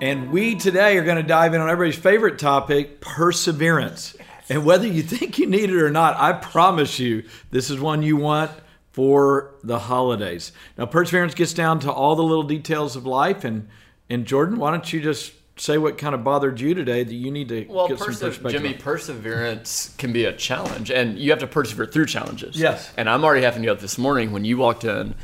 And 0.00 0.30
we 0.30 0.54
today 0.54 0.96
are 0.96 1.04
going 1.04 1.18
to 1.18 1.22
dive 1.22 1.52
in 1.52 1.60
on 1.60 1.68
everybody's 1.68 2.00
favorite 2.00 2.38
topic 2.38 3.02
perseverance. 3.02 4.16
And 4.48 4.64
whether 4.64 4.86
you 4.86 5.02
think 5.02 5.38
you 5.38 5.46
need 5.46 5.68
it 5.68 5.76
or 5.76 5.90
not, 5.90 6.16
I 6.16 6.32
promise 6.32 6.98
you, 6.98 7.24
this 7.50 7.68
is 7.68 7.78
one 7.78 8.02
you 8.02 8.16
want 8.16 8.50
for 8.92 9.54
the 9.62 9.78
holidays. 9.78 10.52
Now, 10.78 10.86
perseverance 10.86 11.34
gets 11.34 11.52
down 11.52 11.80
to 11.80 11.92
all 11.92 12.16
the 12.16 12.22
little 12.22 12.44
details 12.44 12.96
of 12.96 13.04
life. 13.04 13.44
And, 13.44 13.68
and 14.08 14.24
Jordan, 14.24 14.58
why 14.58 14.70
don't 14.70 14.90
you 14.90 15.02
just 15.02 15.32
say 15.56 15.76
what 15.76 15.98
kind 15.98 16.14
of 16.14 16.24
bothered 16.24 16.58
you 16.58 16.72
today 16.72 17.04
that 17.04 17.14
you 17.14 17.30
need 17.30 17.50
to 17.50 17.66
well, 17.66 17.86
get 17.86 17.98
perse- 17.98 18.18
some 18.18 18.30
perspective? 18.30 18.62
Jimmy, 18.62 18.74
perseverance 18.74 19.94
can 19.98 20.14
be 20.14 20.24
a 20.24 20.32
challenge, 20.32 20.90
and 20.90 21.18
you 21.18 21.30
have 21.30 21.40
to 21.40 21.46
persevere 21.46 21.84
through 21.84 22.06
challenges. 22.06 22.56
Yes. 22.56 22.90
And 22.96 23.08
I'm 23.08 23.22
already 23.22 23.44
having 23.44 23.62
to 23.62 23.66
go 23.66 23.74
this 23.74 23.98
morning 23.98 24.32
when 24.32 24.46
you 24.46 24.56
walked 24.56 24.84
in. 24.84 25.14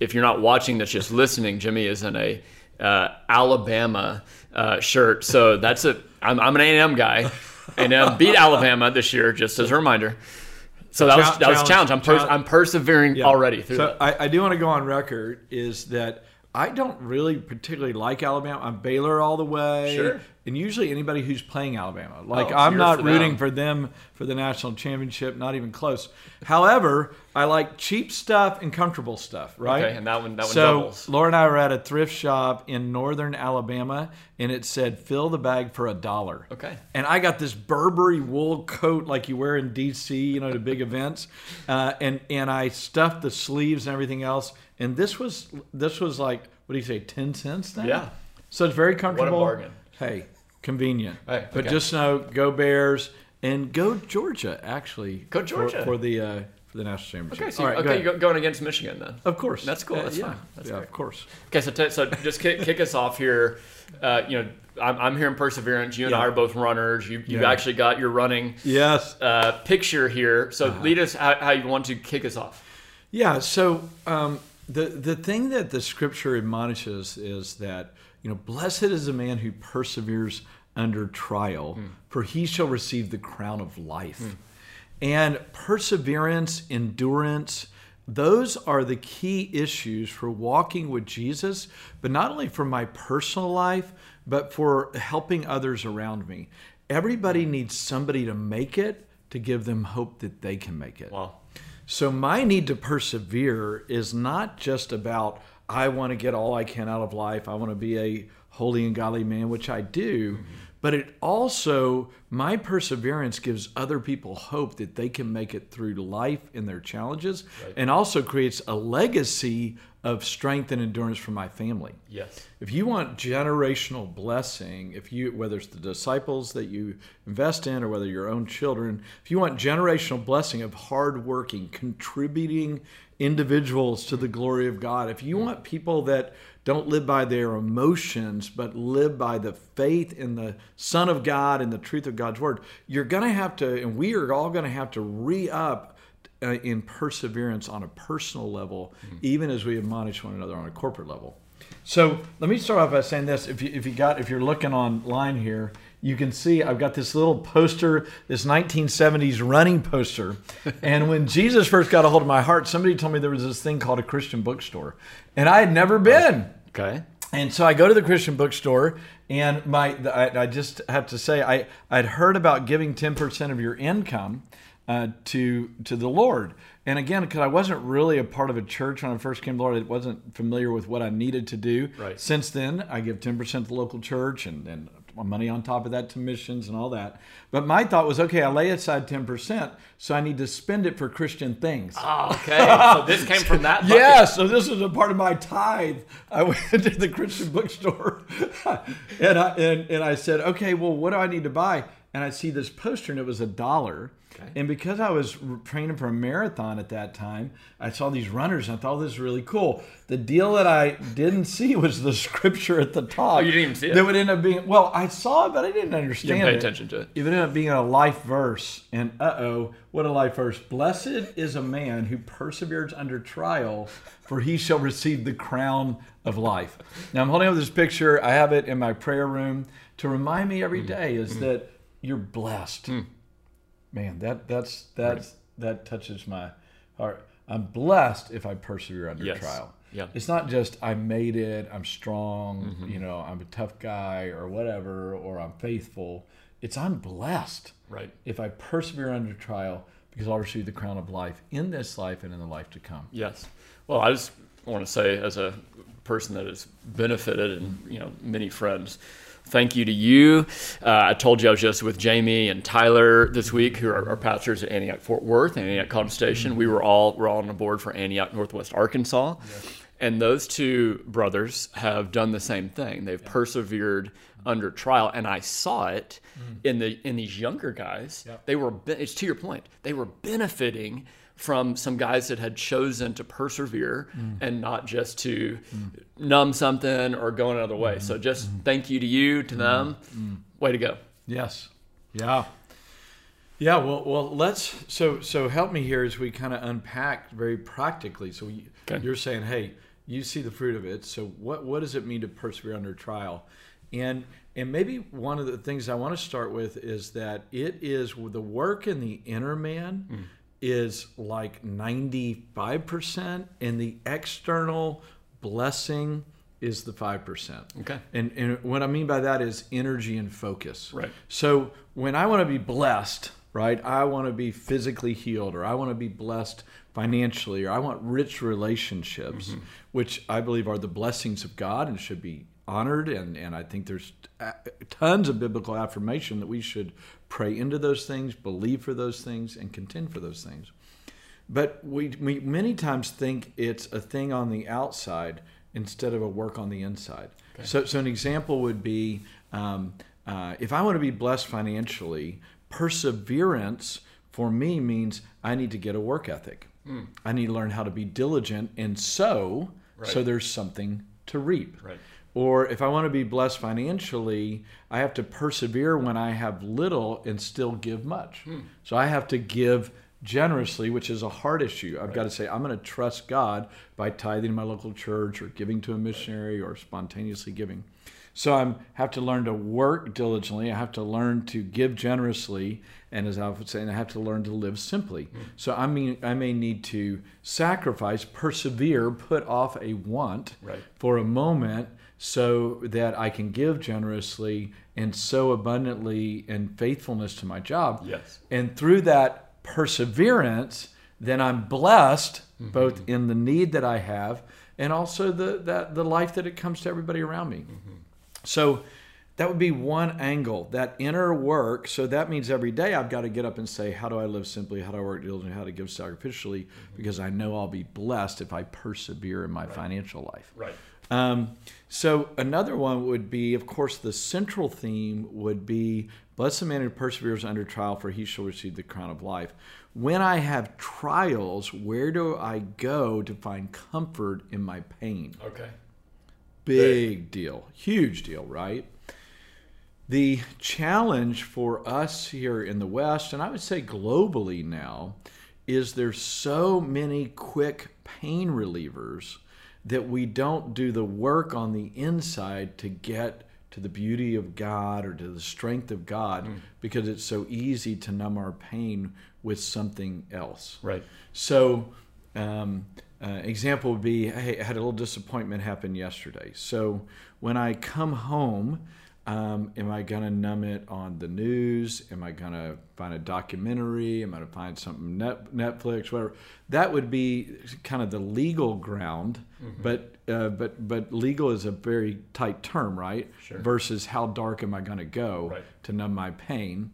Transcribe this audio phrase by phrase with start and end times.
[0.00, 2.42] If you're not watching this, just listening, Jimmy is in a
[2.82, 4.22] uh, Alabama
[4.52, 5.24] uh, shirt.
[5.24, 5.96] So that's a.
[6.20, 7.30] I'm, I'm an A&M guy,
[7.76, 10.16] and uh, beat Alabama this year, just as a reminder.
[10.90, 11.90] So that was that was a challenge.
[11.90, 13.24] I'm pers- I'm persevering Yeah.
[13.24, 13.96] already through so that.
[14.20, 18.22] I, I do want to go on record is that I don't really particularly like
[18.22, 18.60] Alabama.
[18.62, 19.96] I'm Baylor all the way.
[19.96, 20.20] Sure.
[20.44, 22.20] And usually anybody who's playing Alabama.
[22.26, 23.36] Like Oh, I'm not rooting them.
[23.36, 26.08] for them for the national championship, not even close.
[26.44, 29.84] However, I like cheap stuff and comfortable stuff, right?
[29.84, 31.08] Okay, and that one- that one so doubles.
[31.08, 35.28] Laura and I were at a thrift shop in northern Alabama and it said fill
[35.30, 36.48] the bag for a dollar.
[36.50, 36.76] Okay.
[36.92, 40.58] And I got this Burberry wool coat like you wear in DC, you know, to
[40.58, 41.28] big events,
[41.68, 44.52] uh, and and I stuffed the sleeves and everything else.
[44.80, 47.86] And this was this was like what do you say, ten cents then?
[47.86, 48.08] Yeah.
[48.50, 49.38] So it's very comfortable.
[49.38, 49.72] What a bargain.
[49.98, 50.24] Hey,
[50.62, 51.18] convenient.
[51.26, 51.70] Hey, But okay.
[51.70, 53.10] just know, go Bears
[53.42, 54.60] and go Georgia.
[54.62, 55.84] Actually, Go Georgia.
[55.84, 57.42] for, the uh, for the national championship.
[57.42, 58.04] Okay, so All right, okay, ahead.
[58.04, 59.14] you're going against Michigan then.
[59.24, 59.64] Of course.
[59.64, 59.98] That's cool.
[59.98, 60.24] Uh, That's yeah.
[60.26, 60.36] fine.
[60.56, 60.84] That's yeah, great.
[60.88, 61.26] of course.
[61.48, 63.58] Okay, so t- so just kick, kick us off here.
[64.00, 64.48] Uh, you know,
[64.80, 65.98] I'm, I'm hearing perseverance.
[65.98, 66.20] You and Yeah.
[66.20, 67.08] I are both runners.
[67.08, 67.50] You you Yeah.
[67.50, 69.20] actually got your running Yes.
[69.20, 70.50] uh, picture here.
[70.52, 70.82] So Uh-huh.
[70.82, 72.64] lead us how, how you want to kick us off.
[73.10, 73.40] Yeah.
[73.40, 74.38] So um,
[74.68, 77.92] the the thing that the scripture admonishes is that
[78.22, 80.42] you know, blessed is the man who perseveres
[80.76, 81.86] under trial, hmm.
[82.08, 84.36] for he shall receive the crown of life.
[85.00, 87.66] And perseverance, endurance,
[88.06, 91.68] those are the key issues for walking with Jesus,
[92.00, 93.92] but not only for my personal life,
[94.26, 96.48] but for helping others around me.
[96.88, 97.50] Everybody hmm.
[97.50, 101.10] needs somebody to make it to give them hope that they can make it.
[101.10, 101.36] Wow.
[101.86, 106.64] So my need to persevere is not just about I want to get all I
[106.64, 107.48] can out of life.
[107.48, 110.38] I want to be a holy and godly man, which I do.
[110.80, 115.94] But it also my perseverance gives other people hope that they can make it through
[115.94, 117.44] life in their challenges
[117.76, 121.92] and also creates a legacy of strength and endurance for my family.
[122.08, 122.44] Yes.
[122.60, 126.96] If you want generational blessing, if you whether it's the disciples that you
[127.26, 132.80] invest in or whether your own children, if you want generational blessing of hardworking, contributing
[133.20, 135.44] individuals to the glory of God, if you mm.
[135.44, 140.56] want people that don't live by their emotions but live by the faith in the
[140.76, 143.96] Son of God and the truth of God's word, you're going to have to, and
[143.96, 145.96] we are all going to have to re up
[146.42, 150.70] uh, in perseverance on a personal level, even as we admonish one another on a
[150.70, 151.38] corporate level.
[151.84, 154.42] So let me start off by saying this: if you if you got if you're
[154.42, 160.36] looking online here, you can see I've got this little poster, this 1970s running poster.
[160.82, 163.44] and when Jesus first got a hold of my heart, somebody told me there was
[163.44, 164.96] this thing called a Christian bookstore,
[165.36, 166.50] and I had never been.
[166.68, 167.04] Okay.
[167.32, 168.98] And so I go to the Christian bookstore,
[169.30, 173.52] and my I, I just have to say I I'd heard about giving ten percent
[173.52, 174.42] of your income
[174.88, 176.52] uh, to to the Lord.
[176.84, 179.54] And again, because I wasn't really a part of a church when I first came
[179.54, 181.88] to the Lord, I wasn't familiar with what I needed to do.
[181.96, 182.20] Right.
[182.20, 185.84] Since then, I give ten percent to the local church, and and money on top
[185.86, 187.20] of that to missions and all that.
[187.50, 190.86] But my thought was, okay, I lay aside ten percent, so I need to spend
[190.86, 191.94] it for Christian things.
[191.98, 192.58] Oh, okay.
[192.94, 193.82] so this came from that.
[193.82, 193.96] bucket.
[193.96, 195.98] Yeah, so this was a part of my tithe.
[196.30, 198.22] I went to the Christian bookstore
[199.20, 201.84] and I and, and I said, okay, well, what do I need to buy?
[202.14, 204.12] And I see this poster and it was a dollar.
[204.56, 207.50] And because I was training for a marathon at that time,
[207.80, 209.82] I saw these runners and I thought this is really cool.
[210.08, 213.38] The deal that I didn't see was the scripture at the top.
[213.38, 213.94] Oh, you didn't even see it?
[213.94, 216.56] That would end up being well, I saw it, but I didn't understand pay it.
[216.56, 217.08] attention to it.
[217.14, 218.84] It ended up being a life verse.
[218.92, 220.58] And uh oh, what a life verse.
[220.58, 221.06] Blessed
[221.36, 223.88] is a man who perseveres under trial,
[224.20, 226.78] for he shall receive the crown of life.
[227.12, 228.22] Now I'm holding up this picture.
[228.24, 229.66] I have it in my prayer room
[229.98, 230.64] to remind me Mm.
[230.64, 231.68] every day is that
[232.00, 232.88] you're blessed.
[233.92, 236.50] Man, that that's that's that touches my
[236.96, 237.26] heart.
[237.48, 239.40] I'm blessed if I persevere under Yes.
[239.40, 239.74] trial.
[239.92, 240.06] Yeah.
[240.14, 242.88] It's not just I made it, I'm strong, mm-hmm.
[242.88, 246.26] you know, I'm a tough guy or whatever, or I'm faithful.
[246.62, 248.10] It's I'm blessed Right.
[248.24, 252.22] if I persevere under trial because I'll receive the crown of life in this life
[252.24, 253.08] and in the life to come.
[253.10, 253.46] Yes.
[253.86, 254.30] Well, I just
[254.64, 255.52] want to say, as a
[256.04, 258.98] person that has benefited and you know many friends,
[259.46, 260.46] thank you to you.
[260.82, 264.08] Uh, I told you I was just with Jamie and Tyler this week, who are
[264.08, 266.56] our pastors at Antioch Fort Worth and Antioch College Station.
[266.56, 269.36] We were all we're all on the board for Antioch Northwest Arkansas.
[270.00, 273.04] And those two brothers have done the same thing.
[273.04, 274.10] They've persevered
[274.44, 276.18] under trial, and I saw it
[276.64, 278.24] in the in these younger guys.
[278.46, 278.74] They were.
[278.86, 279.68] It's to your point.
[279.84, 281.06] They were benefiting
[281.42, 284.36] from some guys that had chosen to persevere mm.
[284.40, 285.90] and not just to mm.
[286.16, 287.96] numb something or go another way.
[287.96, 288.02] Mm.
[288.02, 289.96] So just thank you to you, to them.
[290.60, 290.98] Way to go.
[291.26, 291.68] Yes.
[292.12, 292.44] Yeah.
[293.58, 293.78] Yeah.
[293.78, 294.84] Well, well, let's.
[294.86, 298.30] So, so help me here as we kind of unpack very practically.
[298.30, 299.02] So, you, Okay.
[299.04, 299.74] you're saying, hey,
[300.06, 301.04] you see the fruit of it.
[301.04, 303.46] So, what what does it mean to persevere under trial?
[303.92, 307.78] And and maybe one of the things I want to start with is that it
[307.82, 310.28] is the work in the inner man
[310.62, 315.02] is like ninety five percent, and the external
[315.42, 316.24] blessing
[316.60, 317.64] is the five percent.
[317.80, 317.98] Okay.
[318.14, 320.94] And, and what I mean by that is energy and focus.
[320.94, 321.10] Right.
[321.28, 325.64] So when I want to be blessed, right, I want to be physically healed, or
[325.64, 326.62] I want to be blessed
[326.94, 329.60] financially, or I want rich relationships, mm-hmm.
[329.90, 333.08] which I believe are the blessings of God and should be honored.
[333.08, 334.12] And, and I think there's
[334.90, 336.92] tons of biblical affirmation that we should
[337.28, 340.72] pray into those things, believe for those things, and contend for those things.
[341.48, 345.40] But we, we many times think it's a thing on the outside
[345.74, 347.30] instead of a work on the inside.
[347.62, 349.20] So, so an example would be
[349.52, 349.94] um,
[350.26, 352.40] uh, if I want to be blessed financially,
[352.70, 354.00] perseverance
[354.32, 356.68] for me means I need to get a work ethic.
[357.24, 359.70] I need to learn how to be diligent and sow
[360.04, 360.24] so Right.
[360.26, 361.76] there's something to reap.
[361.80, 361.98] Right.
[362.34, 366.62] Or if I want to be blessed financially, I have to persevere when I have
[366.62, 368.40] little and still give much.
[368.44, 368.60] Hmm.
[368.84, 369.90] So I have to give
[370.22, 371.98] generously, which is a hard issue.
[372.00, 375.42] I've got to say, I'm going to trust God by tithing to my local church
[375.42, 377.84] or giving to a missionary or spontaneously giving.
[378.34, 380.72] So I have to learn to work diligently.
[380.72, 382.80] I have to learn to give generously,
[383.10, 385.24] and as I would say, I have to learn to live simply.
[385.24, 385.40] Hmm.
[385.56, 390.78] So I mean, I may need to sacrifice, persevere, put off a want Right.
[390.94, 391.88] for a moment,
[392.24, 398.04] so that I can give generously and so abundantly in faithfulness to my job.
[398.06, 398.38] Yes.
[398.48, 400.90] And through that perseverance,
[401.20, 402.70] then I'm blessed mm-hmm.
[402.70, 404.44] both in the need that I have
[404.78, 407.64] and also the that the life that it comes to everybody around me.
[407.68, 407.94] Mm-hmm.
[408.44, 408.84] So
[409.34, 411.88] that would be one angle, that inner work.
[411.88, 414.26] So that means every day I've got to get up and say, how do I
[414.26, 414.80] live simply?
[414.80, 415.58] How do I work diligently?
[415.58, 416.66] How to give sacrificially?
[416.66, 416.96] Mm-hmm.
[416.96, 420.52] Because I know I'll be blessed if I persevere in my financial life.
[420.54, 420.74] Right.
[421.12, 421.58] Um,
[421.90, 426.80] so another one would be, of course, the central theme would be, "Blessed the man
[426.80, 429.52] who perseveres under trial, for he shall receive the crown of life."
[429.92, 435.34] When I have trials, where do I go to find comfort in my pain?
[435.44, 435.68] Okay.
[436.64, 438.86] Big deal, huge deal, right?
[440.08, 445.16] The challenge for us here in the West, and I would say globally now,
[445.66, 449.36] is there's so many quick pain relievers
[449.84, 454.54] that we don't do the work on the inside to get to the beauty of
[454.54, 456.48] God or to the strength of God
[456.80, 460.78] because it's so easy to numb our pain with something else.
[460.82, 461.02] Right.
[461.32, 461.92] So,
[462.34, 462.86] um,
[463.22, 466.50] uh, example would be, hey, I had a little disappointment happen yesterday.
[466.54, 467.02] So
[467.40, 468.80] when I come home,
[469.26, 472.02] um, am I going to numb it on the news?
[472.10, 474.22] Am I going to find a documentary?
[474.24, 476.34] Am I going to find something net, Netflix, whatever?
[476.70, 477.50] That would be
[477.84, 479.38] kind of the legal ground,
[479.80, 483.30] but uh, but but legal is a very tight term, right?
[483.42, 483.58] Sure.
[483.58, 485.64] Versus how dark am I going to go Right.
[485.84, 486.90] to numb my pain?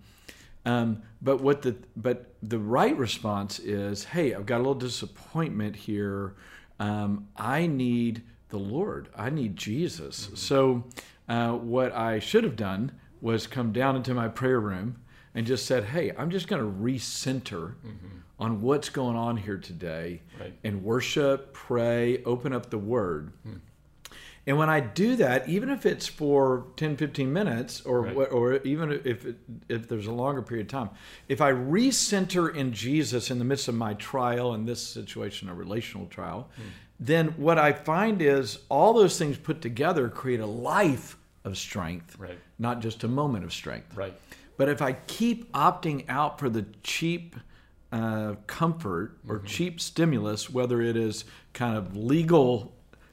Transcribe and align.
Um, 0.67 1.03
but 1.23 1.41
what 1.41 1.63
the 1.63 1.77
but 1.97 2.35
the 2.43 2.59
right 2.59 2.97
response 2.97 3.59
is, 3.59 4.05
hey, 4.05 4.35
I've 4.35 4.45
got 4.47 4.57
a 4.57 4.59
little 4.59 4.75
disappointment 4.75 5.77
here. 5.77 6.35
Um, 6.79 7.29
I 7.37 7.67
need 7.67 8.23
the 8.51 8.59
Lord. 8.59 9.09
I 9.17 9.31
need 9.31 9.57
Jesus. 9.57 10.31
So 10.35 10.85
uh, 11.29 11.53
what 11.53 11.93
I 11.93 12.19
should 12.19 12.45
have 12.45 12.57
done 12.57 12.93
was 13.21 13.47
come 13.47 13.73
down 13.73 13.97
into 13.97 14.15
my 14.15 14.29
prayer 14.29 14.61
room 14.61 14.97
and 15.35 15.47
just 15.47 15.67
said, 15.67 15.85
hey, 15.85 16.13
I'm 16.17 16.31
just 16.31 16.49
going 16.49 16.63
to 16.63 16.69
recenter 16.69 17.75
mm-hmm. 17.75 18.19
on 18.39 18.63
what's 18.63 18.89
going 18.89 19.17
on 19.17 19.37
here 19.37 19.59
today 19.59 20.23
Right. 20.41 20.55
and 20.65 20.83
worship, 20.83 21.53
pray, 21.53 22.23
open 22.25 22.53
up 22.53 22.71
the 22.71 22.79
Word. 22.79 23.33
Hmm. 23.43 23.57
And 24.47 24.57
when 24.57 24.71
I 24.71 24.81
do 24.81 25.15
that, 25.17 25.47
even 25.47 25.69
if 25.69 25.85
it's 25.85 26.07
for 26.07 26.69
10, 26.77 26.97
15 26.97 27.31
minutes, 27.31 27.83
or 27.83 28.01
Right. 28.01 28.17
or 28.17 28.55
even 28.63 28.91
if 29.05 29.27
it, 29.27 29.37
if 29.69 29.89
there's 29.89 30.07
a 30.07 30.13
longer 30.13 30.41
period 30.41 30.69
of 30.69 30.71
time, 30.71 30.91
if 31.29 31.43
I 31.43 31.53
recenter 31.53 32.55
in 32.55 32.73
Jesus 32.73 33.31
in 33.31 33.39
the 33.39 33.45
midst 33.45 33.69
of 33.69 33.75
my 33.75 33.93
trial, 33.95 34.55
in 34.55 34.65
this 34.65 34.83
situation, 34.83 35.51
a 35.51 35.55
relational 35.55 36.07
trial, 36.07 36.49
hmm. 36.57 36.63
then 36.99 37.29
what 37.37 37.59
I 37.59 37.73
find 37.75 38.23
is 38.23 38.61
all 38.71 38.95
those 38.95 39.19
things 39.19 39.37
put 39.37 39.61
together 39.61 40.09
create 40.09 40.41
a 40.41 40.47
life 40.47 41.18
of 41.49 41.59
strength, 41.59 42.17
Right. 42.19 42.39
not 42.59 42.81
just 42.81 43.03
a 43.05 43.09
moment 43.09 43.45
of 43.45 43.53
strength. 43.53 43.97
Right. 43.97 44.15
But 44.57 44.69
if 44.69 44.81
I 44.83 44.93
keep 44.93 45.51
opting 45.53 46.05
out 46.09 46.39
for 46.39 46.49
the 46.49 46.67
cheap 46.83 47.35
uh, 47.91 48.35
comfort 48.47 49.17
or 49.29 49.39
cheap 49.41 49.81
stimulus, 49.81 50.51
whether 50.51 50.81
it 50.83 50.97
is 50.97 51.25
kind 51.55 51.77
of 51.77 51.97
legal 51.97 52.73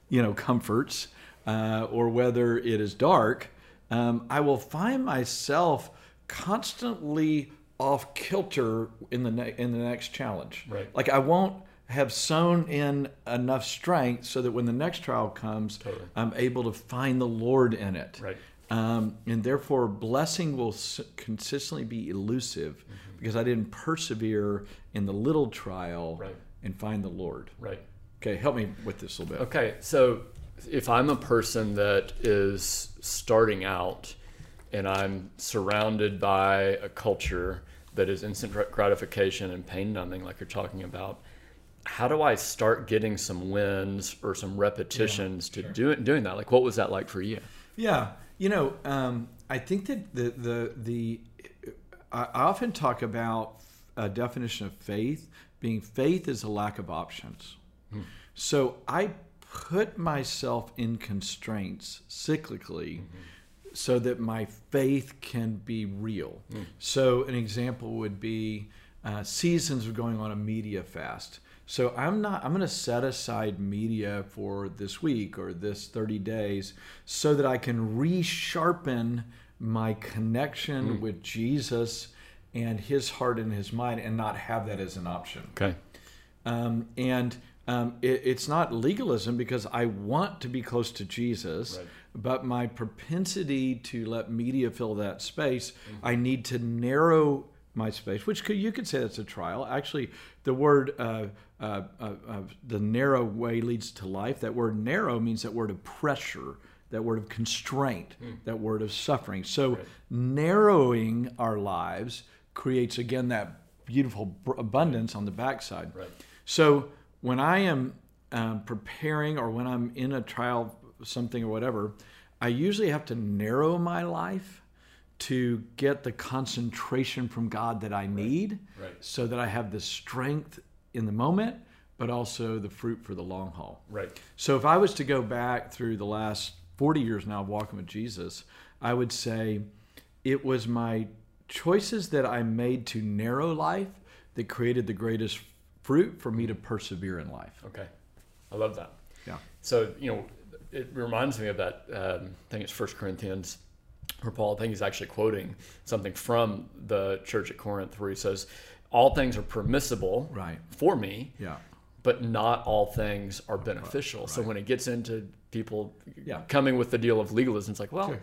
you 0.09 0.21
know, 0.21 0.33
comforts, 0.33 1.07
uh, 1.47 1.87
or 1.91 2.09
whether 2.09 2.57
it 2.57 2.79
is 2.81 2.93
dark, 2.93 3.47
um, 3.89 4.25
I 4.29 4.39
will 4.41 4.57
find 4.57 5.03
myself 5.05 5.89
constantly 6.27 7.51
off 7.79 8.13
kilter 8.13 8.89
in 9.11 9.23
the 9.23 9.31
ne- 9.31 9.55
in 9.57 9.71
the 9.71 9.77
next 9.79 10.09
challenge. 10.09 10.65
Right. 10.69 10.87
Like 10.95 11.09
I 11.09 11.19
won't 11.19 11.61
have 11.87 12.11
sown 12.11 12.67
in 12.67 13.07
enough 13.27 13.63
strength 13.65 14.25
so 14.25 14.41
that 14.41 14.51
when 14.51 14.65
the 14.65 14.73
next 14.73 15.03
trial 15.03 15.29
comes, 15.29 15.77
Totally. 15.77 16.03
I'm 16.15 16.33
able 16.35 16.63
to 16.63 16.71
find 16.73 17.21
the 17.21 17.27
Lord 17.27 17.73
in 17.73 17.95
it. 17.95 18.19
Right. 18.21 18.37
Um, 18.71 19.17
and 19.27 19.43
therefore, 19.43 19.87
blessing 19.87 20.57
will 20.57 20.75
consistently 21.15 21.85
be 21.85 22.09
elusive 22.09 22.77
Mm-hmm. 22.85 23.19
because 23.19 23.35
I 23.35 23.43
didn't 23.43 23.71
persevere 23.71 24.65
in 24.93 25.05
the 25.05 25.13
little 25.13 25.47
trial 25.47 26.17
Right. 26.19 26.35
and 26.63 26.75
find 26.75 27.03
the 27.03 27.09
Lord. 27.09 27.51
Right. 27.59 27.79
Okay, 28.21 28.35
help 28.35 28.55
me 28.55 28.69
with 28.83 28.99
this 28.99 29.19
a 29.19 29.21
little 29.21 29.37
bit. 29.37 29.41
Okay, 29.47 29.75
so 29.79 30.21
if 30.69 30.89
I'm 30.89 31.09
a 31.11 31.15
person 31.15 31.75
that 31.75 32.13
is 32.21 32.89
starting 33.01 33.63
out 33.63 34.15
and 34.73 34.87
I'm 34.87 35.29
surrounded 35.37 36.19
by 36.19 36.61
a 36.81 36.89
culture 36.89 37.61
that 37.93 38.09
is 38.09 38.23
instant 38.23 38.51
gratification 38.71 39.51
and 39.51 39.65
pain 39.65 39.93
numbing, 39.93 40.23
like 40.23 40.39
you're 40.39 40.47
talking 40.47 40.81
about, 40.83 41.19
how 41.85 42.07
do 42.07 42.21
I 42.21 42.35
start 42.35 42.87
getting 42.87 43.17
some 43.17 43.51
wins 43.51 44.15
or 44.23 44.35
some 44.35 44.57
repetitions 44.57 45.49
to 45.49 45.63
do 45.63 45.91
it 45.91 46.03
doing 46.03 46.23
that? 46.23 46.35
Like, 46.35 46.51
what 46.51 46.63
was 46.63 46.75
that 46.75 46.91
like 46.91 47.07
for 47.09 47.21
you? 47.21 47.39
Yeah, 47.75 48.11
you 48.37 48.49
know, 48.49 48.73
um, 48.83 49.29
I 49.49 49.59
think 49.59 49.85
that 49.87 50.13
the 50.13 50.29
the 50.31 50.73
the 50.75 51.19
I 52.11 52.27
often 52.33 52.71
talk 52.71 53.01
about 53.01 53.61
a 53.97 54.09
definition 54.09 54.67
of 54.67 54.73
faith 54.73 55.29
being 55.59 55.81
faith 55.81 56.27
is 56.27 56.43
a 56.43 56.49
lack 56.49 56.79
of 56.79 56.89
options. 56.89 57.55
So 58.33 58.77
I 58.87 59.11
put 59.49 59.97
myself 59.97 60.73
in 60.75 60.97
constraints 60.97 62.01
cyclically 62.09 63.01
so 63.73 63.97
that 63.99 64.19
my 64.19 64.45
faith 64.45 65.15
can 65.21 65.61
be 65.63 65.85
real. 65.85 66.41
So 66.77 67.23
an 67.23 67.35
example 67.35 67.93
would 67.93 68.19
be 68.19 68.69
uh, 69.03 69.23
seasons 69.23 69.87
of 69.87 69.93
going 69.93 70.19
on 70.19 70.31
a 70.31 70.35
media 70.35 70.83
fast. 70.83 71.39
So 71.65 71.93
I'm 71.97 72.21
not. 72.21 72.43
I'm 72.45 72.51
going 72.51 72.61
to 72.61 72.67
set 72.67 73.03
aside 73.03 73.59
media 73.59 74.23
for 74.29 74.69
this 74.69 75.01
week 75.01 75.39
or 75.39 75.53
this 75.53 75.87
30 75.87 76.19
days 76.19 76.73
so 77.05 77.33
that 77.33 77.45
I 77.45 77.57
can 77.57 77.97
resharpen 77.97 79.23
my 79.59 79.93
connection 79.95 81.01
with 81.01 81.23
Jesus 81.23 82.09
and 82.53 82.79
His 82.79 83.09
heart 83.09 83.39
and 83.39 83.51
His 83.51 83.73
mind, 83.73 83.99
and 83.99 84.15
not 84.15 84.37
have 84.37 84.67
that 84.67 84.79
as 84.79 84.95
an 84.95 85.07
option. 85.07 85.47
Okay. 85.59 85.75
Um, 86.45 86.87
and 86.97 87.35
um, 87.67 87.95
it, 88.01 88.21
it's 88.23 88.47
not 88.47 88.71
legalism 88.71 89.35
because 89.37 89.65
I 89.71 89.85
want 89.85 90.41
to 90.41 90.47
be 90.47 90.61
close 90.61 90.91
to 90.93 91.05
Jesus, 91.05 91.77
Right. 91.77 91.87
but 92.13 92.45
my 92.45 92.67
propensity 92.67 93.75
to 93.75 94.05
let 94.05 94.29
media 94.31 94.69
fill 94.69 94.93
that 94.95 95.21
space, 95.21 95.73
I 96.03 96.15
need 96.15 96.45
to 96.45 96.59
narrow 96.59 97.45
my 97.73 97.89
space, 97.89 98.25
which 98.27 98.43
could, 98.45 98.55
you 98.57 98.71
could 98.71 98.87
say 98.87 98.99
that's 98.99 99.17
a 99.19 99.23
trial. 99.23 99.65
Actually, 99.65 100.11
the 100.43 100.53
word 100.53 100.93
uh, 100.99 101.25
uh, 101.59 101.83
uh, 101.99 102.11
uh, 102.27 102.41
the 102.67 102.79
narrow 102.79 103.23
way 103.23 103.61
leads 103.61 103.91
to 103.91 104.07
life. 104.07 104.41
That 104.41 104.53
word 104.53 104.77
narrow 104.77 105.19
means 105.19 105.41
that 105.43 105.53
word 105.53 105.69
of 105.69 105.83
pressure, 105.83 106.57
that 106.89 107.03
word 107.03 107.17
of 107.17 107.29
constraint, 107.29 108.15
that 108.43 108.59
word 108.59 108.81
of 108.81 108.91
suffering. 108.91 109.43
So 109.43 109.77
narrowing 110.09 111.31
our 111.39 111.57
lives 111.57 112.23
creates 112.53 112.97
again 112.97 113.29
that 113.29 113.61
beautiful 113.85 114.35
abundance 114.57 115.15
on 115.15 115.25
the 115.25 115.31
backside. 115.31 115.91
Right. 115.95 116.09
So 116.45 116.89
when 117.21 117.39
I 117.39 117.59
am 117.59 117.93
um, 118.31 118.63
preparing 118.63 119.37
or 119.37 119.49
when 119.49 119.67
I'm 119.67 119.91
in 119.95 120.13
a 120.13 120.21
trial, 120.21 120.77
something 121.03 121.43
or 121.43 121.47
whatever, 121.47 121.93
I 122.41 122.49
usually 122.49 122.89
have 122.89 123.05
to 123.05 123.15
narrow 123.15 123.77
my 123.77 124.03
life 124.03 124.61
to 125.17 125.63
get 125.77 126.03
the 126.03 126.11
concentration 126.11 127.29
from 127.29 127.47
God 127.47 127.81
that 127.81 127.93
I 127.93 128.07
need 128.07 128.59
Right. 128.79 128.93
so 128.99 129.25
that 129.27 129.39
I 129.39 129.47
have 129.47 129.71
the 129.71 129.79
strength 129.79 130.59
in 130.95 131.05
the 131.05 131.11
moment, 131.11 131.57
but 131.97 132.09
also 132.09 132.59
the 132.59 132.69
fruit 132.69 132.99
for 133.03 133.13
the 133.13 133.21
long 133.21 133.51
haul. 133.51 133.81
Right. 133.89 134.09
So 134.35 134.55
if 134.55 134.65
I 134.65 134.77
was 134.77 134.93
to 134.95 135.03
go 135.03 135.21
back 135.21 135.71
through 135.71 135.97
the 135.97 136.05
last 136.05 136.53
40 136.77 137.01
years 137.01 137.25
now 137.25 137.41
of 137.41 137.47
walking 137.47 137.77
with 137.77 137.87
Jesus, 137.87 138.43
I 138.81 138.93
would 138.93 139.11
say 139.11 139.61
it 140.23 140.43
was 140.43 140.67
my 140.67 141.07
choices 141.47 142.09
that 142.09 142.25
I 142.25 142.43
made 142.43 142.85
to 142.87 143.01
narrow 143.01 143.53
life 143.53 143.87
that 144.33 144.49
created 144.49 144.87
the 144.87 144.93
greatest 144.93 145.39
fruit 145.83 146.19
for 146.19 146.31
me 146.31 146.47
to 146.47 146.55
persevere 146.55 147.19
in 147.19 147.31
life. 147.31 147.63
Okay. 147.67 147.85
I 148.51 148.55
love 148.55 148.75
that. 148.75 148.91
Yeah. 149.27 149.37
So, 149.61 149.91
you 149.99 150.11
know, 150.11 150.25
it 150.71 150.89
reminds 150.93 151.39
me 151.39 151.47
of 151.47 151.57
that, 151.57 151.85
um, 151.93 152.25
I 152.25 152.49
think 152.49 152.63
it's 152.63 152.71
First 152.71 152.97
Corinthians, 152.97 153.59
where 154.21 154.31
Paul, 154.31 154.55
I 154.55 154.59
think 154.59 154.71
he's 154.71 154.81
actually 154.81 155.07
quoting 155.07 155.55
something 155.85 156.13
from 156.13 156.69
the 156.87 157.21
church 157.23 157.51
at 157.51 157.57
Corinth, 157.57 157.99
where 157.99 158.09
he 158.09 158.15
says, 158.15 158.47
All 158.95 159.13
things 159.13 159.35
are 159.37 159.41
permissible 159.41 160.29
Right. 160.33 160.57
for 160.69 160.95
me, 160.95 161.33
Yeah. 161.37 161.57
but 162.01 162.23
not 162.23 162.65
all 162.65 162.85
things 162.85 163.41
are 163.49 163.57
beneficial. 163.57 164.25
So 164.27 164.41
when 164.41 164.55
it 164.55 164.65
gets 164.65 164.87
into 164.87 165.27
people 165.51 165.93
Yeah. 166.25 166.43
coming 166.47 166.77
with 166.77 166.91
the 166.91 166.97
deal 166.97 167.19
of 167.19 167.33
legalism, 167.33 167.71
it's 167.73 167.79
like, 167.81 167.91
well, 167.91 168.07
Sure. 168.07 168.21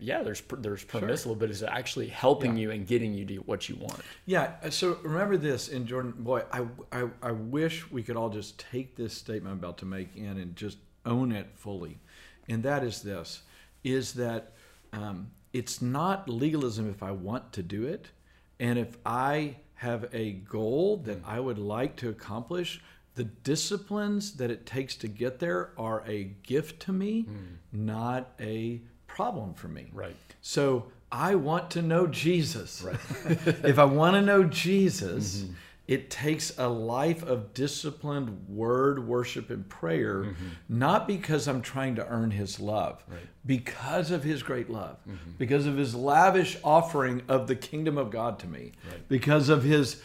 yeah, 0.00 0.24
there's 0.24 0.42
there's 0.58 0.82
permissible, 0.82 1.36
but 1.36 1.48
is 1.48 1.62
it 1.62 1.68
actually 1.70 2.08
helping 2.08 2.56
you 2.56 2.72
and 2.72 2.88
getting 2.88 3.14
you 3.14 3.24
to 3.26 3.36
what 3.50 3.68
you 3.68 3.76
want? 3.76 4.00
Yeah. 4.26 4.68
So 4.70 4.94
remember 5.04 5.36
this, 5.36 5.68
and 5.68 5.86
Jordan, 5.86 6.12
boy, 6.18 6.42
I, 6.52 6.66
I, 6.90 7.08
I 7.22 7.30
wish 7.30 7.88
we 7.92 8.02
could 8.02 8.16
all 8.16 8.30
just 8.30 8.58
take 8.58 8.96
this 8.96 9.14
statement 9.14 9.52
I'm 9.52 9.58
about 9.60 9.78
to 9.78 9.86
make 9.86 10.16
in 10.16 10.38
and 10.38 10.56
just 10.56 10.78
own 11.06 11.30
it 11.30 11.46
fully. 11.54 12.00
And 12.48 12.64
that 12.64 12.82
is 12.82 13.02
this 13.02 13.42
is 13.84 14.14
that 14.14 14.54
um, 14.92 15.30
it's 15.52 15.80
not 15.80 16.28
legalism 16.28 16.90
if 16.90 17.00
I 17.00 17.12
want 17.12 17.52
to 17.52 17.62
do 17.62 17.84
it. 17.86 18.08
And 18.58 18.76
if 18.78 18.98
I 19.06 19.56
have 19.80 20.10
a 20.12 20.32
goal 20.32 20.98
that 20.98 21.16
I 21.26 21.40
would 21.40 21.58
like 21.58 21.96
to 21.96 22.10
accomplish, 22.10 22.82
the 23.14 23.24
disciplines 23.24 24.32
that 24.32 24.50
it 24.50 24.66
takes 24.66 24.94
to 24.96 25.08
get 25.08 25.38
there 25.38 25.70
are 25.78 26.04
a 26.06 26.24
gift 26.42 26.80
to 26.82 26.92
me, 26.92 27.22
hmm. 27.22 27.36
not 27.72 28.32
a 28.38 28.82
problem 29.06 29.54
for 29.54 29.68
me. 29.68 29.88
Right. 29.94 30.14
So 30.42 30.92
I 31.10 31.34
want 31.34 31.70
to 31.70 31.82
know 31.82 32.06
Jesus. 32.06 32.82
Right. 32.82 32.98
if 33.64 33.78
I 33.78 33.84
want 33.84 34.16
to 34.16 34.20
know 34.20 34.44
Jesus, 34.44 35.38
mm-hmm. 35.38 35.54
It 35.90 36.08
takes 36.08 36.56
a 36.56 36.68
life 36.68 37.24
of 37.24 37.52
disciplined 37.52 38.48
word, 38.48 39.08
worship, 39.08 39.50
and 39.50 39.68
prayer, 39.68 40.22
mm-hmm. 40.22 40.48
not 40.68 41.08
because 41.08 41.48
I'm 41.48 41.62
trying 41.62 41.96
to 41.96 42.06
earn 42.06 42.30
his 42.30 42.60
love, 42.60 43.04
because 43.44 44.12
of 44.12 44.22
his 44.22 44.44
great 44.44 44.70
love, 44.70 44.98
mm-hmm. 45.00 45.32
because 45.36 45.66
of 45.66 45.76
his 45.76 45.92
lavish 45.92 46.56
offering 46.62 47.22
of 47.26 47.48
the 47.48 47.56
kingdom 47.56 47.98
of 47.98 48.12
God 48.12 48.38
to 48.38 48.46
me, 48.46 48.70
because 49.08 49.48
of 49.48 49.64
his 49.64 50.00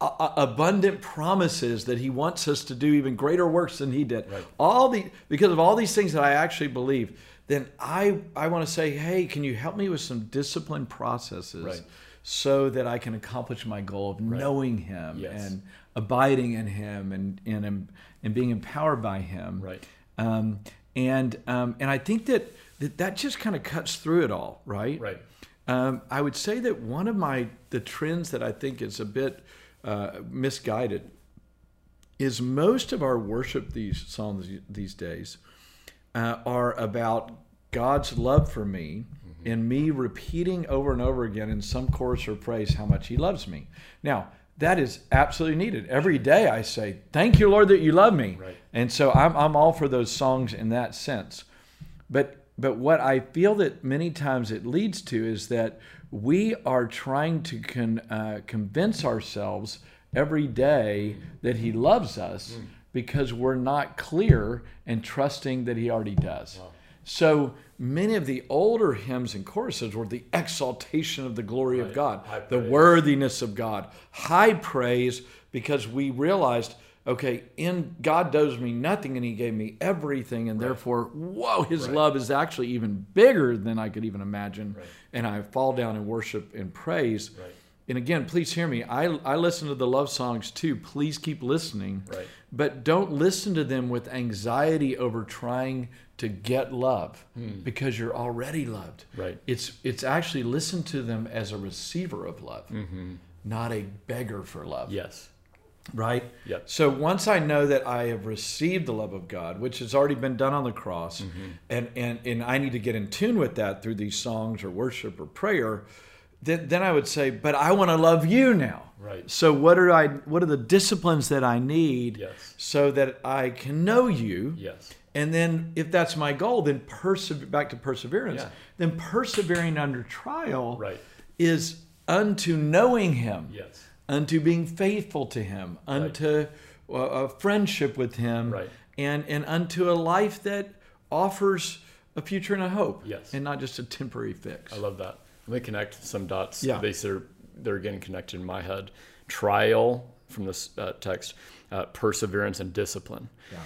a- 0.00 0.04
a- 0.04 0.34
abundant 0.36 1.00
promises 1.00 1.86
that 1.86 1.98
he 1.98 2.10
wants 2.10 2.46
us 2.46 2.62
to 2.66 2.74
do 2.76 2.94
even 2.94 3.16
greater 3.16 3.48
works 3.48 3.78
than 3.78 3.90
he 3.90 4.04
did. 4.04 4.26
All 4.56 4.88
the 4.88 5.10
because 5.28 5.50
of 5.50 5.58
all 5.58 5.74
these 5.74 5.96
things 5.96 6.12
that 6.12 6.22
I 6.22 6.34
actually 6.34 6.68
believe, 6.68 7.18
then 7.48 7.66
I 7.80 8.20
I 8.36 8.46
want 8.46 8.64
to 8.64 8.72
say, 8.72 8.92
hey, 8.92 9.26
can 9.26 9.42
you 9.42 9.56
help 9.56 9.76
me 9.76 9.88
with 9.88 10.00
some 10.00 10.26
disciplined 10.26 10.88
processes 10.90 11.64
Right. 11.64 11.82
So 12.26 12.70
that 12.70 12.86
I 12.86 12.98
can 12.98 13.14
accomplish 13.14 13.66
my 13.66 13.82
goal 13.82 14.10
of 14.10 14.20
knowing 14.20 14.78
him 14.78 15.18
Yes. 15.18 15.44
and 15.50 15.62
abiding 15.94 16.54
in 16.54 16.66
him 16.66 17.12
and 17.12 17.40
and 17.46 17.88
and 18.22 18.34
being 18.34 18.50
empowered 18.50 19.02
by 19.02 19.20
him. 19.20 19.60
Right. 19.60 19.86
Um, 20.18 20.60
and 20.96 21.36
um, 21.46 21.76
and 21.78 21.90
I 21.90 21.98
think 21.98 22.26
that 22.26 22.50
that, 22.80 22.98
that 22.98 23.16
just 23.16 23.38
kind 23.38 23.54
of 23.54 23.62
cuts 23.62 23.96
through 23.96 24.24
it 24.24 24.30
all, 24.30 24.62
right? 24.64 24.98
Right. 24.98 25.22
Um, 25.68 26.00
I 26.10 26.20
would 26.22 26.34
say 26.34 26.58
that 26.60 26.80
one 26.80 27.08
of 27.08 27.16
my 27.16 27.48
the 27.70 27.80
trends 27.80 28.30
that 28.30 28.42
I 28.42 28.52
think 28.52 28.80
is 28.80 28.98
a 29.00 29.04
bit 29.04 29.44
uh, 29.84 30.20
misguided 30.30 31.10
is 32.18 32.40
most 32.40 32.92
of 32.92 33.02
our 33.02 33.18
worship 33.18 33.72
these 33.74 34.06
songs 34.06 34.48
these 34.68 34.94
days 34.94 35.36
uh, 36.14 36.38
are 36.46 36.72
about 36.78 37.32
God's 37.70 38.16
love 38.16 38.50
for 38.50 38.64
me 38.64 39.04
and 39.44 39.68
me 39.68 39.90
repeating 39.90 40.66
over 40.68 40.92
and 40.92 41.02
over 41.02 41.24
again 41.24 41.50
in 41.50 41.60
some 41.62 41.88
chorus 41.88 42.26
or 42.28 42.34
praise 42.34 42.74
how 42.74 42.86
much 42.86 43.08
He 43.08 43.16
loves 43.16 43.46
me. 43.46 43.68
Now 44.02 44.28
that 44.58 44.78
is 44.78 45.00
absolutely 45.10 45.56
needed. 45.56 45.88
Every 45.88 46.18
day 46.18 46.48
I 46.48 46.62
say, 46.62 46.98
"Thank 47.12 47.40
you, 47.40 47.50
Lord, 47.50 47.68
that 47.68 47.80
you 47.80 47.92
love 47.92 48.14
me," 48.14 48.36
Right. 48.40 48.56
and 48.72 48.90
so 48.92 49.10
I'm 49.12 49.36
I'm 49.36 49.56
all 49.56 49.72
for 49.72 49.88
those 49.88 50.10
songs 50.10 50.54
in 50.54 50.68
that 50.70 50.94
sense. 50.94 51.44
But 52.08 52.44
but 52.56 52.76
what 52.76 53.00
I 53.00 53.20
feel 53.20 53.56
that 53.56 53.82
many 53.82 54.10
times 54.10 54.52
it 54.52 54.64
leads 54.64 55.02
to 55.02 55.24
is 55.26 55.48
that 55.48 55.80
we 56.12 56.54
are 56.64 56.86
trying 56.86 57.42
to 57.42 57.58
con, 57.58 57.98
uh, 58.08 58.40
convince 58.46 59.04
ourselves 59.04 59.80
every 60.14 60.46
day 60.46 61.16
that 61.42 61.56
He 61.56 61.72
loves 61.72 62.16
us 62.18 62.56
because 62.92 63.32
we're 63.32 63.56
not 63.56 63.96
clear 63.96 64.62
and 64.86 65.02
trusting 65.02 65.64
that 65.64 65.76
He 65.76 65.90
already 65.90 66.14
does. 66.14 66.60
So 67.02 67.54
many 67.78 68.14
of 68.14 68.26
the 68.26 68.44
older 68.48 68.94
hymns 68.94 69.34
and 69.34 69.44
choruses 69.44 69.94
were 69.94 70.06
the 70.06 70.24
exaltation 70.32 71.26
of 71.26 71.36
the 71.36 71.42
glory 71.42 71.80
of 71.80 71.92
God, 71.92 72.26
High 72.26 72.40
the 72.40 72.58
praise. 72.58 72.70
worthiness 72.70 73.42
of 73.42 73.54
God, 73.54 73.88
high 74.10 74.54
praise, 74.54 75.22
because 75.50 75.86
we 75.86 76.10
realized 76.10 76.74
okay, 77.06 77.44
in 77.56 77.94
God 78.00 78.30
does 78.30 78.58
me 78.58 78.72
nothing 78.72 79.16
and 79.16 79.24
he 79.24 79.32
gave 79.32 79.54
me 79.54 79.76
everything 79.80 80.48
and 80.48 80.58
therefore, 80.58 81.04
whoa, 81.04 81.62
his 81.62 81.88
love 81.88 82.16
is 82.16 82.30
actually 82.30 82.68
even 82.68 83.04
bigger 83.12 83.56
than 83.56 83.78
I 83.78 83.88
could 83.88 84.04
even 84.04 84.20
imagine. 84.20 84.76
And 85.12 85.26
I 85.26 85.42
fall 85.42 85.72
down 85.72 85.96
and 85.96 86.06
worship 86.06 86.54
and 86.54 86.72
praise. 86.72 87.30
Right. 87.38 87.50
And 87.86 87.98
again, 87.98 88.24
please 88.24 88.52
hear 88.54 88.66
me. 88.66 88.82
I, 88.82 89.04
I 89.24 89.36
listen 89.36 89.68
to 89.68 89.74
the 89.74 89.86
love 89.86 90.08
songs 90.08 90.50
too. 90.50 90.76
Please 90.76 91.18
keep 91.18 91.42
listening. 91.42 92.04
Right. 92.10 92.26
But 92.50 92.84
don't 92.84 93.12
listen 93.12 93.54
to 93.54 93.64
them 93.64 93.90
with 93.90 94.08
anxiety 94.08 94.96
over 94.96 95.24
trying 95.24 95.88
to 96.18 96.28
get 96.28 96.72
love 96.72 97.24
because 97.64 97.98
you're 97.98 98.14
already 98.16 98.66
loved. 98.66 99.04
Right. 99.16 99.38
It's 99.46 99.72
it's 99.82 100.04
actually 100.04 100.44
listen 100.44 100.82
to 100.84 101.02
them 101.02 101.26
as 101.26 101.52
a 101.52 101.56
receiver 101.58 102.24
of 102.26 102.42
love, 102.42 102.70
not 103.44 103.72
a 103.72 103.82
beggar 104.06 104.42
for 104.42 104.64
love 104.64 104.92
Yes. 104.92 105.28
right? 105.92 106.24
Yep. 106.46 106.62
So 106.66 106.88
once 106.88 107.26
I 107.28 107.40
know 107.40 107.66
that 107.66 107.86
I 107.86 108.04
have 108.06 108.26
received 108.26 108.86
the 108.86 108.92
love 108.92 109.12
of 109.12 109.28
God, 109.28 109.60
which 109.60 109.80
has 109.80 109.94
already 109.94 110.14
been 110.14 110.36
done 110.36 110.52
on 110.54 110.64
the 110.64 110.72
cross, 110.72 111.20
Mm-hmm. 111.20 111.40
and, 111.68 111.88
and 111.96 112.18
and 112.24 112.42
I 112.42 112.58
need 112.58 112.72
to 112.72 112.78
get 112.78 112.94
in 112.94 113.08
tune 113.10 113.36
with 113.38 113.56
that 113.56 113.82
through 113.82 113.96
these 113.96 114.16
songs 114.16 114.62
or 114.64 114.70
worship 114.70 115.20
or 115.20 115.26
prayer, 115.26 115.84
then, 116.42 116.68
then 116.68 116.82
I 116.82 116.92
would 116.92 117.08
say, 117.08 117.30
but 117.30 117.54
I 117.54 117.72
want 117.72 117.90
to 117.90 117.96
love 117.96 118.24
you 118.26 118.54
now. 118.54 118.82
Right. 119.00 119.28
So 119.30 119.52
what 119.52 119.78
are 119.78 119.90
I 119.90 120.06
what 120.30 120.42
are 120.42 120.46
the 120.46 120.56
disciplines 120.56 121.28
that 121.28 121.44
I 121.44 121.58
need 121.58 122.16
Yes. 122.18 122.54
so 122.56 122.90
that 122.92 123.18
I 123.24 123.50
can 123.50 123.84
know 123.84 124.06
you? 124.06 124.54
Yes. 124.56 124.94
And 125.14 125.32
then 125.32 125.72
if 125.76 125.90
that's 125.90 126.16
my 126.16 126.32
goal, 126.32 126.62
then 126.62 126.80
persever 126.80 127.46
back 127.46 127.70
to 127.70 127.76
perseverance. 127.76 128.42
Yeah. 128.42 128.48
Then 128.78 128.96
persevering 128.96 129.78
under 129.78 130.02
trial 130.02 130.76
Right. 130.76 131.00
is 131.38 131.82
unto 132.08 132.56
knowing 132.56 133.14
him 133.14 133.48
Yes. 133.52 133.84
unto 134.08 134.40
being 134.40 134.66
faithful 134.66 135.26
to 135.26 135.42
him, 135.42 135.78
unto 135.86 136.46
uh, 136.90 136.94
a 136.94 137.28
friendship 137.28 137.96
with 137.96 138.16
him, 138.16 138.50
Right. 138.50 138.68
and 138.98 139.24
and 139.28 139.44
unto 139.46 139.90
a 139.90 139.94
life 139.94 140.42
that 140.42 140.74
offers 141.10 141.78
a 142.16 142.20
future 142.22 142.54
and 142.54 142.62
a 142.62 142.68
hope, 142.68 143.02
Yes. 143.06 143.32
and 143.32 143.42
not 143.44 143.58
just 143.60 143.78
a 143.78 143.82
temporary 143.84 144.32
fix. 144.34 144.72
I 144.72 144.76
love 144.76 144.98
that. 144.98 145.18
Let 145.46 145.54
me 145.54 145.60
connect 145.60 146.02
some 146.04 146.26
dots. 146.26 146.62
Yeah. 146.64 146.80
They 146.80 146.92
are 147.08 147.22
they're 147.56 147.78
getting 147.78 148.00
connected 148.00 148.40
in 148.40 148.44
my 148.46 148.62
head. 148.62 148.90
Trial 149.28 150.12
from 150.28 150.44
this 150.44 150.76
uh, 150.76 150.92
text, 151.00 151.34
uh, 151.70 151.84
perseverance 151.86 152.58
and 152.60 152.72
discipline. 152.72 153.28
Yeah. 153.52 153.58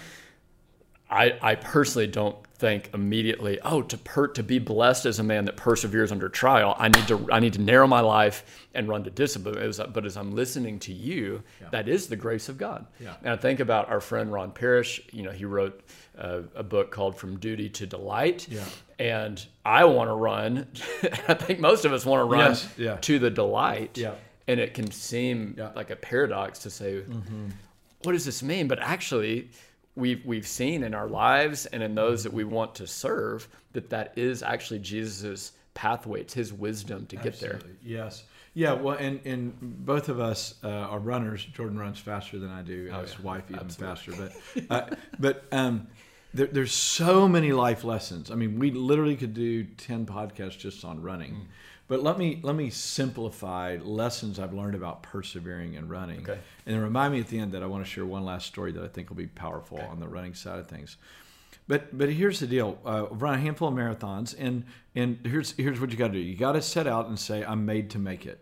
I, 1.10 1.38
I 1.40 1.54
personally 1.54 2.06
don't 2.06 2.36
think 2.56 2.90
immediately, 2.92 3.58
oh, 3.62 3.82
to 3.82 3.96
per, 3.96 4.26
to 4.28 4.42
be 4.42 4.58
blessed 4.58 5.06
as 5.06 5.18
a 5.20 5.22
man 5.22 5.44
that 5.46 5.56
perseveres 5.56 6.10
under 6.12 6.28
trial, 6.28 6.74
I 6.78 6.88
need 6.88 7.06
to 7.08 7.28
I 7.32 7.40
need 7.40 7.52
to 7.54 7.60
narrow 7.60 7.86
my 7.86 8.00
life 8.00 8.66
and 8.74 8.88
run 8.88 9.04
to 9.04 9.10
discipline. 9.10 9.64
Was- 9.64 9.80
but 9.92 10.04
as 10.04 10.16
I'm 10.16 10.32
listening 10.34 10.78
to 10.80 10.92
you, 10.92 11.42
that 11.70 11.88
is 11.88 12.08
the 12.08 12.16
grace 12.16 12.48
of 12.48 12.58
God. 12.58 12.86
Yeah. 13.00 13.14
And 13.22 13.30
I 13.32 13.36
think 13.36 13.60
about 13.60 13.88
our 13.88 14.00
friend 14.00 14.32
Ron 14.32 14.50
Parrish. 14.50 15.00
You 15.12 15.22
know, 15.22 15.30
he 15.30 15.44
wrote 15.44 15.80
uh, 16.18 16.40
a 16.54 16.62
book 16.64 16.90
called 16.90 17.16
From 17.16 17.38
Duty 17.38 17.68
to 17.70 17.86
Delight. 17.86 18.46
Yeah. 18.50 18.64
And 18.98 19.44
I 19.64 19.84
want 19.84 20.10
to 20.10 20.14
run. 20.14 20.66
I 21.28 21.34
think 21.34 21.60
most 21.60 21.84
of 21.84 21.92
us 21.92 22.04
want 22.04 22.20
to 22.20 22.24
run 22.24 22.50
Yes, 22.50 22.68
yeah. 22.76 22.96
to 22.96 23.18
the 23.20 23.30
delight. 23.30 23.96
Yeah. 23.96 24.14
And 24.48 24.58
it 24.58 24.74
can 24.74 24.90
seem 24.90 25.54
Yeah. 25.56 25.70
like 25.76 25.90
a 25.90 25.96
paradox 25.96 26.58
to 26.60 26.70
say, 26.70 27.02
what 28.02 28.12
does 28.12 28.24
this 28.24 28.42
mean? 28.42 28.66
But 28.66 28.80
actually, 28.80 29.50
we've 29.98 30.24
we've 30.24 30.46
seen 30.46 30.82
in 30.82 30.94
our 30.94 31.08
lives 31.08 31.66
and 31.66 31.82
in 31.82 31.94
those 31.94 32.24
that 32.24 32.32
we 32.32 32.44
want 32.44 32.76
to 32.76 32.86
serve 32.86 33.48
that 33.72 33.90
that 33.90 34.12
is 34.16 34.42
actually 34.42 34.78
Jesus's 34.78 35.52
pathway. 35.74 36.20
It's 36.20 36.34
His 36.34 36.52
wisdom 36.52 37.06
to 37.06 37.16
get 37.16 37.38
there. 37.40 37.60
Yes. 37.84 38.24
Yeah. 38.54 38.72
Well, 38.72 38.96
and 38.96 39.20
and 39.24 39.54
both 39.60 40.08
of 40.08 40.20
us 40.20 40.54
uh, 40.64 40.68
are 40.68 40.98
runners. 40.98 41.44
Jordan 41.44 41.78
runs 41.78 41.98
faster 41.98 42.38
than 42.38 42.50
I 42.50 42.62
do, 42.62 42.88
and 42.90 43.02
his 43.02 43.14
yeah. 43.14 43.24
wife 43.24 43.44
even 43.50 43.60
Absolutely. 43.60 44.28
faster. 44.28 44.62
But 44.68 44.92
uh, 44.92 44.96
but 45.18 45.44
um, 45.52 45.86
there, 46.34 46.46
there's 46.46 46.72
so 46.72 47.28
many 47.28 47.52
life 47.52 47.84
lessons. 47.84 48.30
I 48.30 48.34
mean, 48.34 48.58
we 48.58 48.70
literally 48.70 49.16
could 49.16 49.34
do 49.34 49.64
ten 49.64 50.06
podcasts 50.06 50.58
just 50.58 50.84
on 50.84 51.02
running. 51.02 51.32
Mm. 51.32 51.40
But 51.88 52.02
let 52.02 52.18
me 52.18 52.38
let 52.42 52.54
me 52.54 52.68
simplify 52.68 53.78
lessons 53.80 54.38
I've 54.38 54.52
learned 54.52 54.74
about 54.74 55.02
persevering 55.02 55.76
and 55.76 55.88
running, 55.88 56.20
Okay. 56.20 56.38
and 56.66 56.74
then 56.74 56.82
remind 56.82 57.14
me 57.14 57.20
at 57.20 57.28
the 57.28 57.38
end 57.38 57.52
that 57.52 57.62
I 57.62 57.66
want 57.66 57.82
to 57.84 57.90
share 57.90 58.04
one 58.04 58.24
last 58.26 58.46
story 58.46 58.72
that 58.72 58.84
I 58.84 58.88
think 58.88 59.08
will 59.08 59.16
be 59.16 59.26
powerful 59.26 59.80
on 59.80 59.98
the 59.98 60.06
running 60.08 60.34
side 60.34 60.58
of 60.58 60.68
things. 60.68 60.98
But 61.66 61.96
but 61.96 62.10
here's 62.10 62.40
the 62.40 62.46
deal: 62.46 62.78
uh, 62.84 63.06
I've 63.10 63.22
run 63.22 63.34
a 63.34 63.38
handful 63.38 63.68
of 63.68 63.74
marathons, 63.74 64.34
and 64.38 64.64
and 64.94 65.18
here's 65.24 65.52
here's 65.52 65.80
what 65.80 65.90
you 65.90 65.96
got 65.96 66.08
to 66.08 66.12
do. 66.14 66.18
You 66.18 66.36
got 66.36 66.52
to 66.52 66.62
set 66.62 66.86
out 66.86 67.08
and 67.08 67.18
say, 67.18 67.42
"I'm 67.42 67.64
made 67.64 67.88
to 67.90 67.98
make 67.98 68.26
it." 68.26 68.40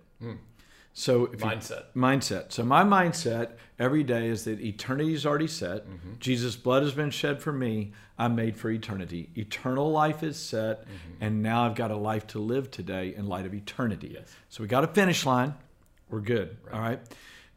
So 0.98 1.26
if 1.26 1.40
you- 1.40 1.46
Mindset. 1.46 1.84
mindset. 1.94 2.52
So 2.52 2.64
my 2.64 2.82
mindset 2.82 3.50
every 3.78 4.02
day 4.02 4.28
is 4.28 4.44
that 4.44 4.60
eternity 4.60 5.12
is 5.12 5.26
already 5.26 5.46
set. 5.46 5.86
Mm-hmm. 5.86 6.12
Jesus' 6.20 6.56
blood 6.56 6.82
has 6.84 6.92
been 6.94 7.10
shed 7.10 7.42
for 7.42 7.52
me. 7.52 7.92
I'm 8.18 8.34
made 8.34 8.56
for 8.56 8.70
eternity. 8.70 9.28
Eternal 9.36 9.90
life 9.92 10.22
is 10.22 10.38
set, 10.38 10.86
and 11.20 11.42
now 11.42 11.66
I've 11.66 11.74
got 11.74 11.90
a 11.90 11.96
life 11.98 12.26
to 12.28 12.38
live 12.38 12.70
today 12.70 13.14
in 13.14 13.26
light 13.26 13.44
of 13.44 13.52
eternity. 13.52 14.06
Mm-hmm. 14.08 14.16
Yes. 14.20 14.34
So 14.48 14.62
we 14.62 14.68
got 14.68 14.84
a 14.84 14.86
finish 14.86 15.26
line. 15.26 15.52
We're 16.08 16.20
good. 16.22 16.56
All 16.72 16.80
right. 16.80 16.98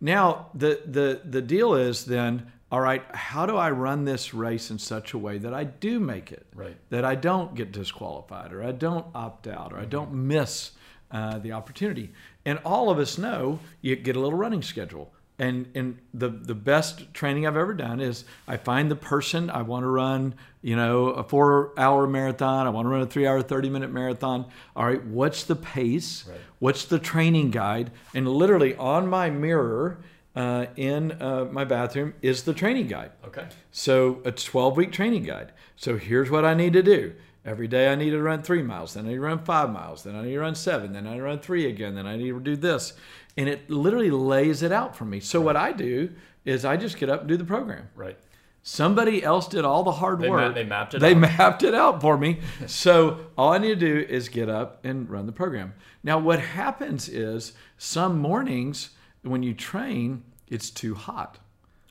Now 0.02 0.50
the 0.54 0.82
the 0.86 1.22
the 1.24 1.42
deal 1.42 1.76
is 1.76 2.04
then. 2.06 2.52
All 2.72 2.82
right, 2.82 3.04
how 3.16 3.48
do 3.48 3.56
I 3.58 3.72
run 3.72 4.06
this 4.06 4.32
race 4.32 4.70
in 4.70 4.78
such 4.78 5.14
a 5.14 5.18
way 5.18 5.40
that 5.40 5.56
I 5.56 5.64
do 5.64 6.00
make 6.00 6.32
it? 6.32 6.46
Right. 6.54 6.78
That 6.92 7.04
I 7.04 7.16
don't 7.16 7.56
get 7.56 7.72
disqualified 7.72 8.54
or 8.54 8.64
I 8.64 8.74
don't 8.74 9.08
opt 9.16 9.48
out 9.48 9.74
or 9.74 9.80
I 9.80 9.86
don't 9.86 10.14
miss 10.14 10.74
uh, 11.12 11.40
the 11.40 11.52
opportunity. 11.52 12.12
And 12.46 12.60
all 12.66 12.90
of 12.90 13.00
us 13.00 13.18
know 13.18 13.60
you 13.82 13.96
get 13.96 14.16
a 14.16 14.20
little 14.20 14.38
running 14.38 14.62
schedule. 14.62 15.12
And, 15.38 15.72
and 15.74 15.98
the, 16.14 16.28
the 16.28 16.54
best 16.54 17.14
training 17.14 17.48
I've 17.48 17.56
ever 17.56 17.74
done 17.74 18.02
is 18.02 18.26
I 18.46 18.58
find 18.58 18.92
the 18.92 18.96
person 18.96 19.50
I 19.50 19.62
want 19.62 19.84
to 19.84 19.88
run, 19.88 20.36
you 20.62 20.76
know, 20.76 21.08
a 21.08 21.24
four 21.24 21.72
hour 21.78 22.06
marathon. 22.08 22.68
I 22.68 22.72
want 22.72 22.86
to 22.86 22.90
run 22.90 23.02
a 23.02 23.06
three 23.06 23.26
hour, 23.26 23.42
30 23.42 23.70
minute 23.70 23.92
marathon. 23.92 24.46
All 24.76 24.86
right, 24.86 25.04
what's 25.06 25.46
the 25.46 25.56
pace? 25.56 26.26
Right. 26.28 26.40
What's 26.60 26.84
the 26.84 27.00
training 27.00 27.52
guide? 27.52 27.92
And 28.14 28.28
literally 28.28 28.76
on 28.76 29.08
my 29.08 29.30
mirror 29.30 30.02
uh, 30.36 30.68
in 30.76 31.14
uh, 31.22 31.48
my 31.52 31.64
bathroom 31.64 32.14
is 32.22 32.44
the 32.44 32.54
training 32.54 32.88
guide. 32.88 33.12
Okay. 33.26 33.48
So 33.72 34.22
a 34.26 34.32
12 34.32 34.76
week 34.76 34.92
training 34.92 35.24
guide. 35.24 35.54
So 35.76 35.98
here's 35.98 36.30
what 36.30 36.44
I 36.44 36.54
need 36.54 36.74
to 36.74 36.84
do. 36.84 37.14
Every 37.50 37.68
day 37.68 37.92
I 37.92 37.96
need 37.96 38.12
to 38.12 38.22
run 38.22 38.44
three 38.44 38.62
miles, 38.62 38.94
then 38.94 39.06
I 39.06 39.08
need 39.10 39.16
to 39.16 39.22
run 39.22 39.40
five 39.40 39.72
miles, 39.72 40.04
then 40.04 40.16
I 40.16 40.22
need 40.22 40.34
to 40.34 40.40
run 40.40 40.54
seven, 40.54 40.94
then 40.94 41.08
I 41.08 41.14
need 41.14 41.18
to 41.18 41.24
run 41.24 41.40
three 41.40 41.66
again, 41.66 41.96
then 41.96 42.06
I 42.06 42.16
need 42.16 42.30
to 42.30 42.40
do 42.40 42.56
this. 42.56 42.94
And 43.38 43.50
it 43.50 43.68
literally 43.72 44.12
lays 44.12 44.62
it 44.62 44.72
out 44.72 44.96
for 44.96 45.06
me. 45.06 45.20
So 45.20 45.42
what 45.42 45.56
I 45.58 45.72
do 45.72 46.12
is 46.46 46.64
I 46.64 46.78
just 46.78 46.98
get 47.00 47.10
up 47.10 47.22
and 47.22 47.28
do 47.30 47.38
the 47.38 47.44
program. 47.44 47.90
Right. 47.96 48.20
Somebody 48.62 49.24
else 49.24 49.48
did 49.48 49.66
all 49.66 49.82
the 49.82 49.94
hard 49.94 50.20
They 50.20 50.28
ma- 50.30 50.36
work. 50.36 50.54
they 50.54 50.64
mapped 50.64 50.94
it 50.94 51.00
They 51.00 51.14
out. 51.16 51.22
mapped 51.22 51.64
it 51.64 51.74
out 51.74 52.02
for 52.02 52.20
me. 52.20 52.40
so 52.68 53.18
all 53.36 53.52
I 53.52 53.58
need 53.58 53.80
to 53.80 53.88
do 53.88 54.06
is 54.08 54.30
get 54.30 54.48
up 54.48 54.86
and 54.86 55.10
run 55.10 55.26
the 55.26 55.32
program. 55.32 55.74
Now, 56.04 56.20
what 56.20 56.40
happens 56.40 57.10
is 57.10 57.54
some 57.80 58.20
mornings 58.20 58.92
when 59.24 59.42
you 59.42 59.56
train, 59.56 60.22
it's 60.48 60.70
too 60.70 60.94
hot. 60.94 61.40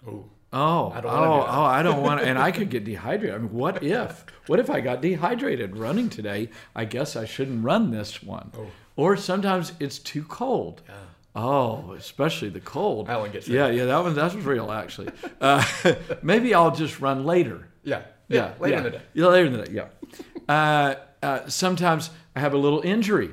Ooh. 0.06 0.30
Oh, 0.52 0.90
I 0.94 1.00
don't 1.00 1.12
oh, 1.12 1.46
oh, 1.46 1.62
I 1.62 1.82
don't 1.82 2.02
want 2.02 2.20
to. 2.20 2.26
And 2.26 2.38
I 2.38 2.50
could 2.52 2.70
get 2.70 2.84
dehydrated. 2.84 3.34
I 3.34 3.38
mean, 3.38 3.52
what 3.52 3.82
if? 3.82 4.24
What 4.46 4.58
if 4.58 4.70
I 4.70 4.80
got 4.80 5.02
dehydrated 5.02 5.76
running 5.76 6.08
today? 6.08 6.48
I 6.74 6.86
guess 6.86 7.16
I 7.16 7.26
shouldn't 7.26 7.64
run 7.64 7.90
this 7.90 8.22
one. 8.22 8.50
Oh. 8.56 8.66
Or 8.96 9.16
sometimes 9.16 9.72
it's 9.78 9.98
too 9.98 10.24
cold. 10.24 10.82
Yeah. 10.88 10.94
Oh, 11.36 11.92
especially 11.92 12.48
the 12.48 12.60
cold. 12.60 13.06
That 13.06 13.20
one 13.20 13.30
gets 13.30 13.46
Yeah, 13.46 13.68
yeah, 13.68 13.84
that 13.84 14.02
one 14.02 14.14
that 14.14 14.34
was 14.34 14.44
real 14.44 14.72
actually. 14.72 15.10
Uh, 15.40 15.62
maybe 16.22 16.54
I'll 16.54 16.74
just 16.74 17.00
run 17.00 17.24
later. 17.24 17.68
Yeah. 17.84 18.02
Yeah, 18.28 18.52
Later 18.58 18.72
yeah. 18.72 18.78
in 18.78 18.84
the 18.84 18.90
day. 18.90 19.00
Yeah, 19.14 19.26
later 19.26 19.46
in 19.46 19.52
the 19.52 19.64
day. 19.64 19.72
Yeah. 19.72 19.88
Uh, 20.48 20.94
uh, 21.22 21.48
sometimes 21.48 22.10
I 22.36 22.40
have 22.40 22.54
a 22.54 22.58
little 22.58 22.80
injury. 22.80 23.30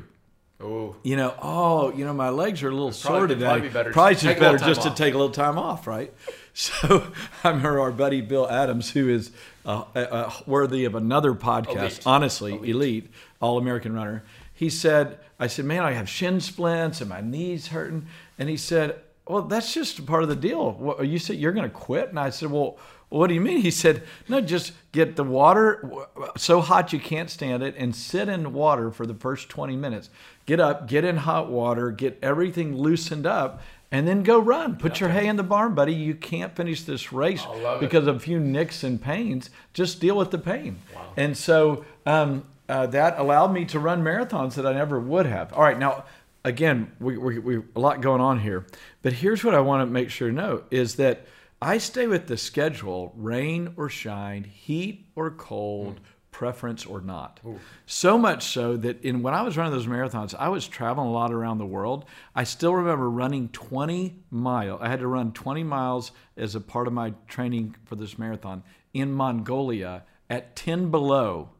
Ooh. 0.61 0.95
You 1.03 1.17
know, 1.17 1.33
oh, 1.41 1.91
you 1.93 2.05
know, 2.05 2.13
my 2.13 2.29
legs 2.29 2.63
are 2.63 2.69
a 2.69 2.73
little 2.73 2.93
sore 2.93 3.27
today. 3.27 3.43
probably 3.43 3.67
be 3.67 3.73
better 3.73 3.91
Probably 3.91 4.15
just 4.15 4.39
better 4.39 4.57
just 4.57 4.83
to 4.83 4.91
take 4.91 5.13
a 5.13 5.17
little 5.17 5.33
time 5.33 5.57
off, 5.57 5.85
right? 5.85 6.13
So 6.57 7.11
I 7.43 7.49
remember 7.49 7.81
our 7.81 7.91
buddy 7.91 8.21
Bill 8.21 8.49
Adams, 8.49 8.91
who 8.91 9.09
is 9.09 9.31
uh, 9.65 9.83
uh, 9.93 9.99
uh, 9.99 10.31
worthy 10.45 10.85
of 10.85 10.95
another 10.95 11.33
podcast, 11.33 11.75
Elite. 11.75 12.01
honestly, 12.05 12.53
elite, 12.53 13.09
all 13.41 13.57
American 13.57 13.93
runner. 13.93 14.23
He 14.53 14.69
said, 14.69 15.19
I 15.37 15.47
said, 15.47 15.65
man, 15.65 15.83
I 15.83 15.91
have 15.91 16.07
shin 16.07 16.39
splints 16.39 17.01
and 17.01 17.09
my 17.09 17.19
knees 17.19 17.67
hurting. 17.67 18.05
And 18.39 18.47
he 18.47 18.55
said, 18.55 19.01
well, 19.27 19.41
that's 19.41 19.73
just 19.73 20.05
part 20.05 20.23
of 20.23 20.29
the 20.29 20.35
deal. 20.35 20.71
What, 20.71 21.05
you 21.05 21.19
said 21.19 21.35
you're 21.35 21.51
going 21.51 21.69
to 21.69 21.75
quit? 21.75 22.07
And 22.07 22.17
I 22.17 22.29
said, 22.29 22.49
well, 22.49 22.77
what 23.09 23.27
do 23.27 23.33
you 23.33 23.41
mean? 23.41 23.59
He 23.61 23.71
said, 23.71 24.03
no, 24.29 24.39
just 24.39 24.71
get 24.93 25.17
the 25.17 25.23
water 25.25 26.07
so 26.37 26.61
hot 26.61 26.93
you 26.93 26.99
can't 26.99 27.29
stand 27.29 27.63
it 27.63 27.75
and 27.77 27.93
sit 27.93 28.29
in 28.29 28.53
water 28.53 28.91
for 28.91 29.05
the 29.05 29.13
first 29.13 29.49
20 29.49 29.75
minutes. 29.75 30.09
Get 30.45 30.61
up, 30.61 30.87
get 30.87 31.03
in 31.03 31.17
hot 31.17 31.49
water, 31.49 31.91
get 31.91 32.17
everything 32.21 32.77
loosened 32.77 33.25
up, 33.25 33.61
and 33.95 34.05
then 34.05 34.23
go 34.23 34.37
run. 34.37 34.75
Put 34.75 34.99
your 34.99 35.07
hay 35.07 35.25
in 35.25 35.37
the 35.37 35.43
barn, 35.43 35.73
buddy. 35.73 35.93
You 35.93 36.15
can't 36.15 36.53
finish 36.53 36.81
this 36.83 37.13
race 37.13 37.45
I 37.45 37.55
love 37.61 37.77
it. 37.77 37.85
because 37.85 38.07
of 38.07 38.17
a 38.17 38.19
few 38.19 38.41
nicks 38.41 38.83
and 38.83 39.01
pains. 39.01 39.49
Just 39.73 40.01
deal 40.01 40.17
with 40.17 40.31
the 40.31 40.37
pain. 40.37 40.79
And 41.15 41.37
so 41.37 41.85
um, 42.05 42.43
uh, 42.67 42.87
that 42.87 43.17
allowed 43.17 43.53
me 43.53 43.63
to 43.63 43.79
run 43.79 44.03
marathons 44.03 44.55
that 44.55 44.65
I 44.65 44.73
never 44.73 44.99
would 44.99 45.25
have. 45.25 45.53
All 45.53 45.63
right, 45.63 45.79
now 45.79 46.03
again, 46.43 46.91
we 46.99 47.17
we, 47.17 47.39
we 47.39 47.61
a 47.73 47.79
lot 47.79 48.01
going 48.01 48.19
on 48.19 48.41
here, 48.41 48.65
but 49.01 49.13
here's 49.13 49.45
what 49.45 49.55
I 49.55 49.61
want 49.61 49.87
to 49.87 49.91
make 49.91 50.09
sure 50.09 50.27
to 50.27 50.35
know 50.35 50.63
is 50.71 50.95
that 50.95 51.25
I 51.61 51.77
stay 51.77 52.05
with 52.05 52.27
the 52.27 52.35
schedule, 52.35 53.13
rain 53.15 53.75
or 53.77 53.87
shine, 53.87 54.43
heat 54.43 55.05
or 55.15 55.31
cold, 55.31 56.01
preference 56.35 56.85
or 56.85 56.99
not. 56.99 57.39
So 57.85 58.17
much 58.17 58.43
so 58.47 58.75
that 58.75 59.01
in 59.05 59.21
when 59.23 59.33
I 59.33 59.41
was 59.41 59.55
running 59.55 59.71
those 59.71 59.87
marathons, 59.87 60.35
I 60.37 60.49
was 60.49 60.67
traveling 60.67 61.07
a 61.07 61.11
lot 61.13 61.31
around 61.31 61.59
the 61.59 61.65
world. 61.65 62.03
I 62.35 62.43
still 62.43 62.75
remember 62.75 63.09
running 63.09 63.47
20 63.49 64.17
miles. 64.31 64.81
I 64.83 64.89
had 64.89 64.99
to 64.99 65.07
run 65.07 65.31
20 65.31 65.63
miles 65.63 66.11
as 66.35 66.53
a 66.53 66.59
part 66.59 66.87
of 66.87 66.93
my 66.93 67.13
training 67.29 67.77
for 67.85 67.95
this 67.95 68.19
marathon 68.19 68.63
in 68.93 69.13
Mongolia 69.13 70.03
at 70.29 70.57
10 70.57 70.91
below. 70.91 71.51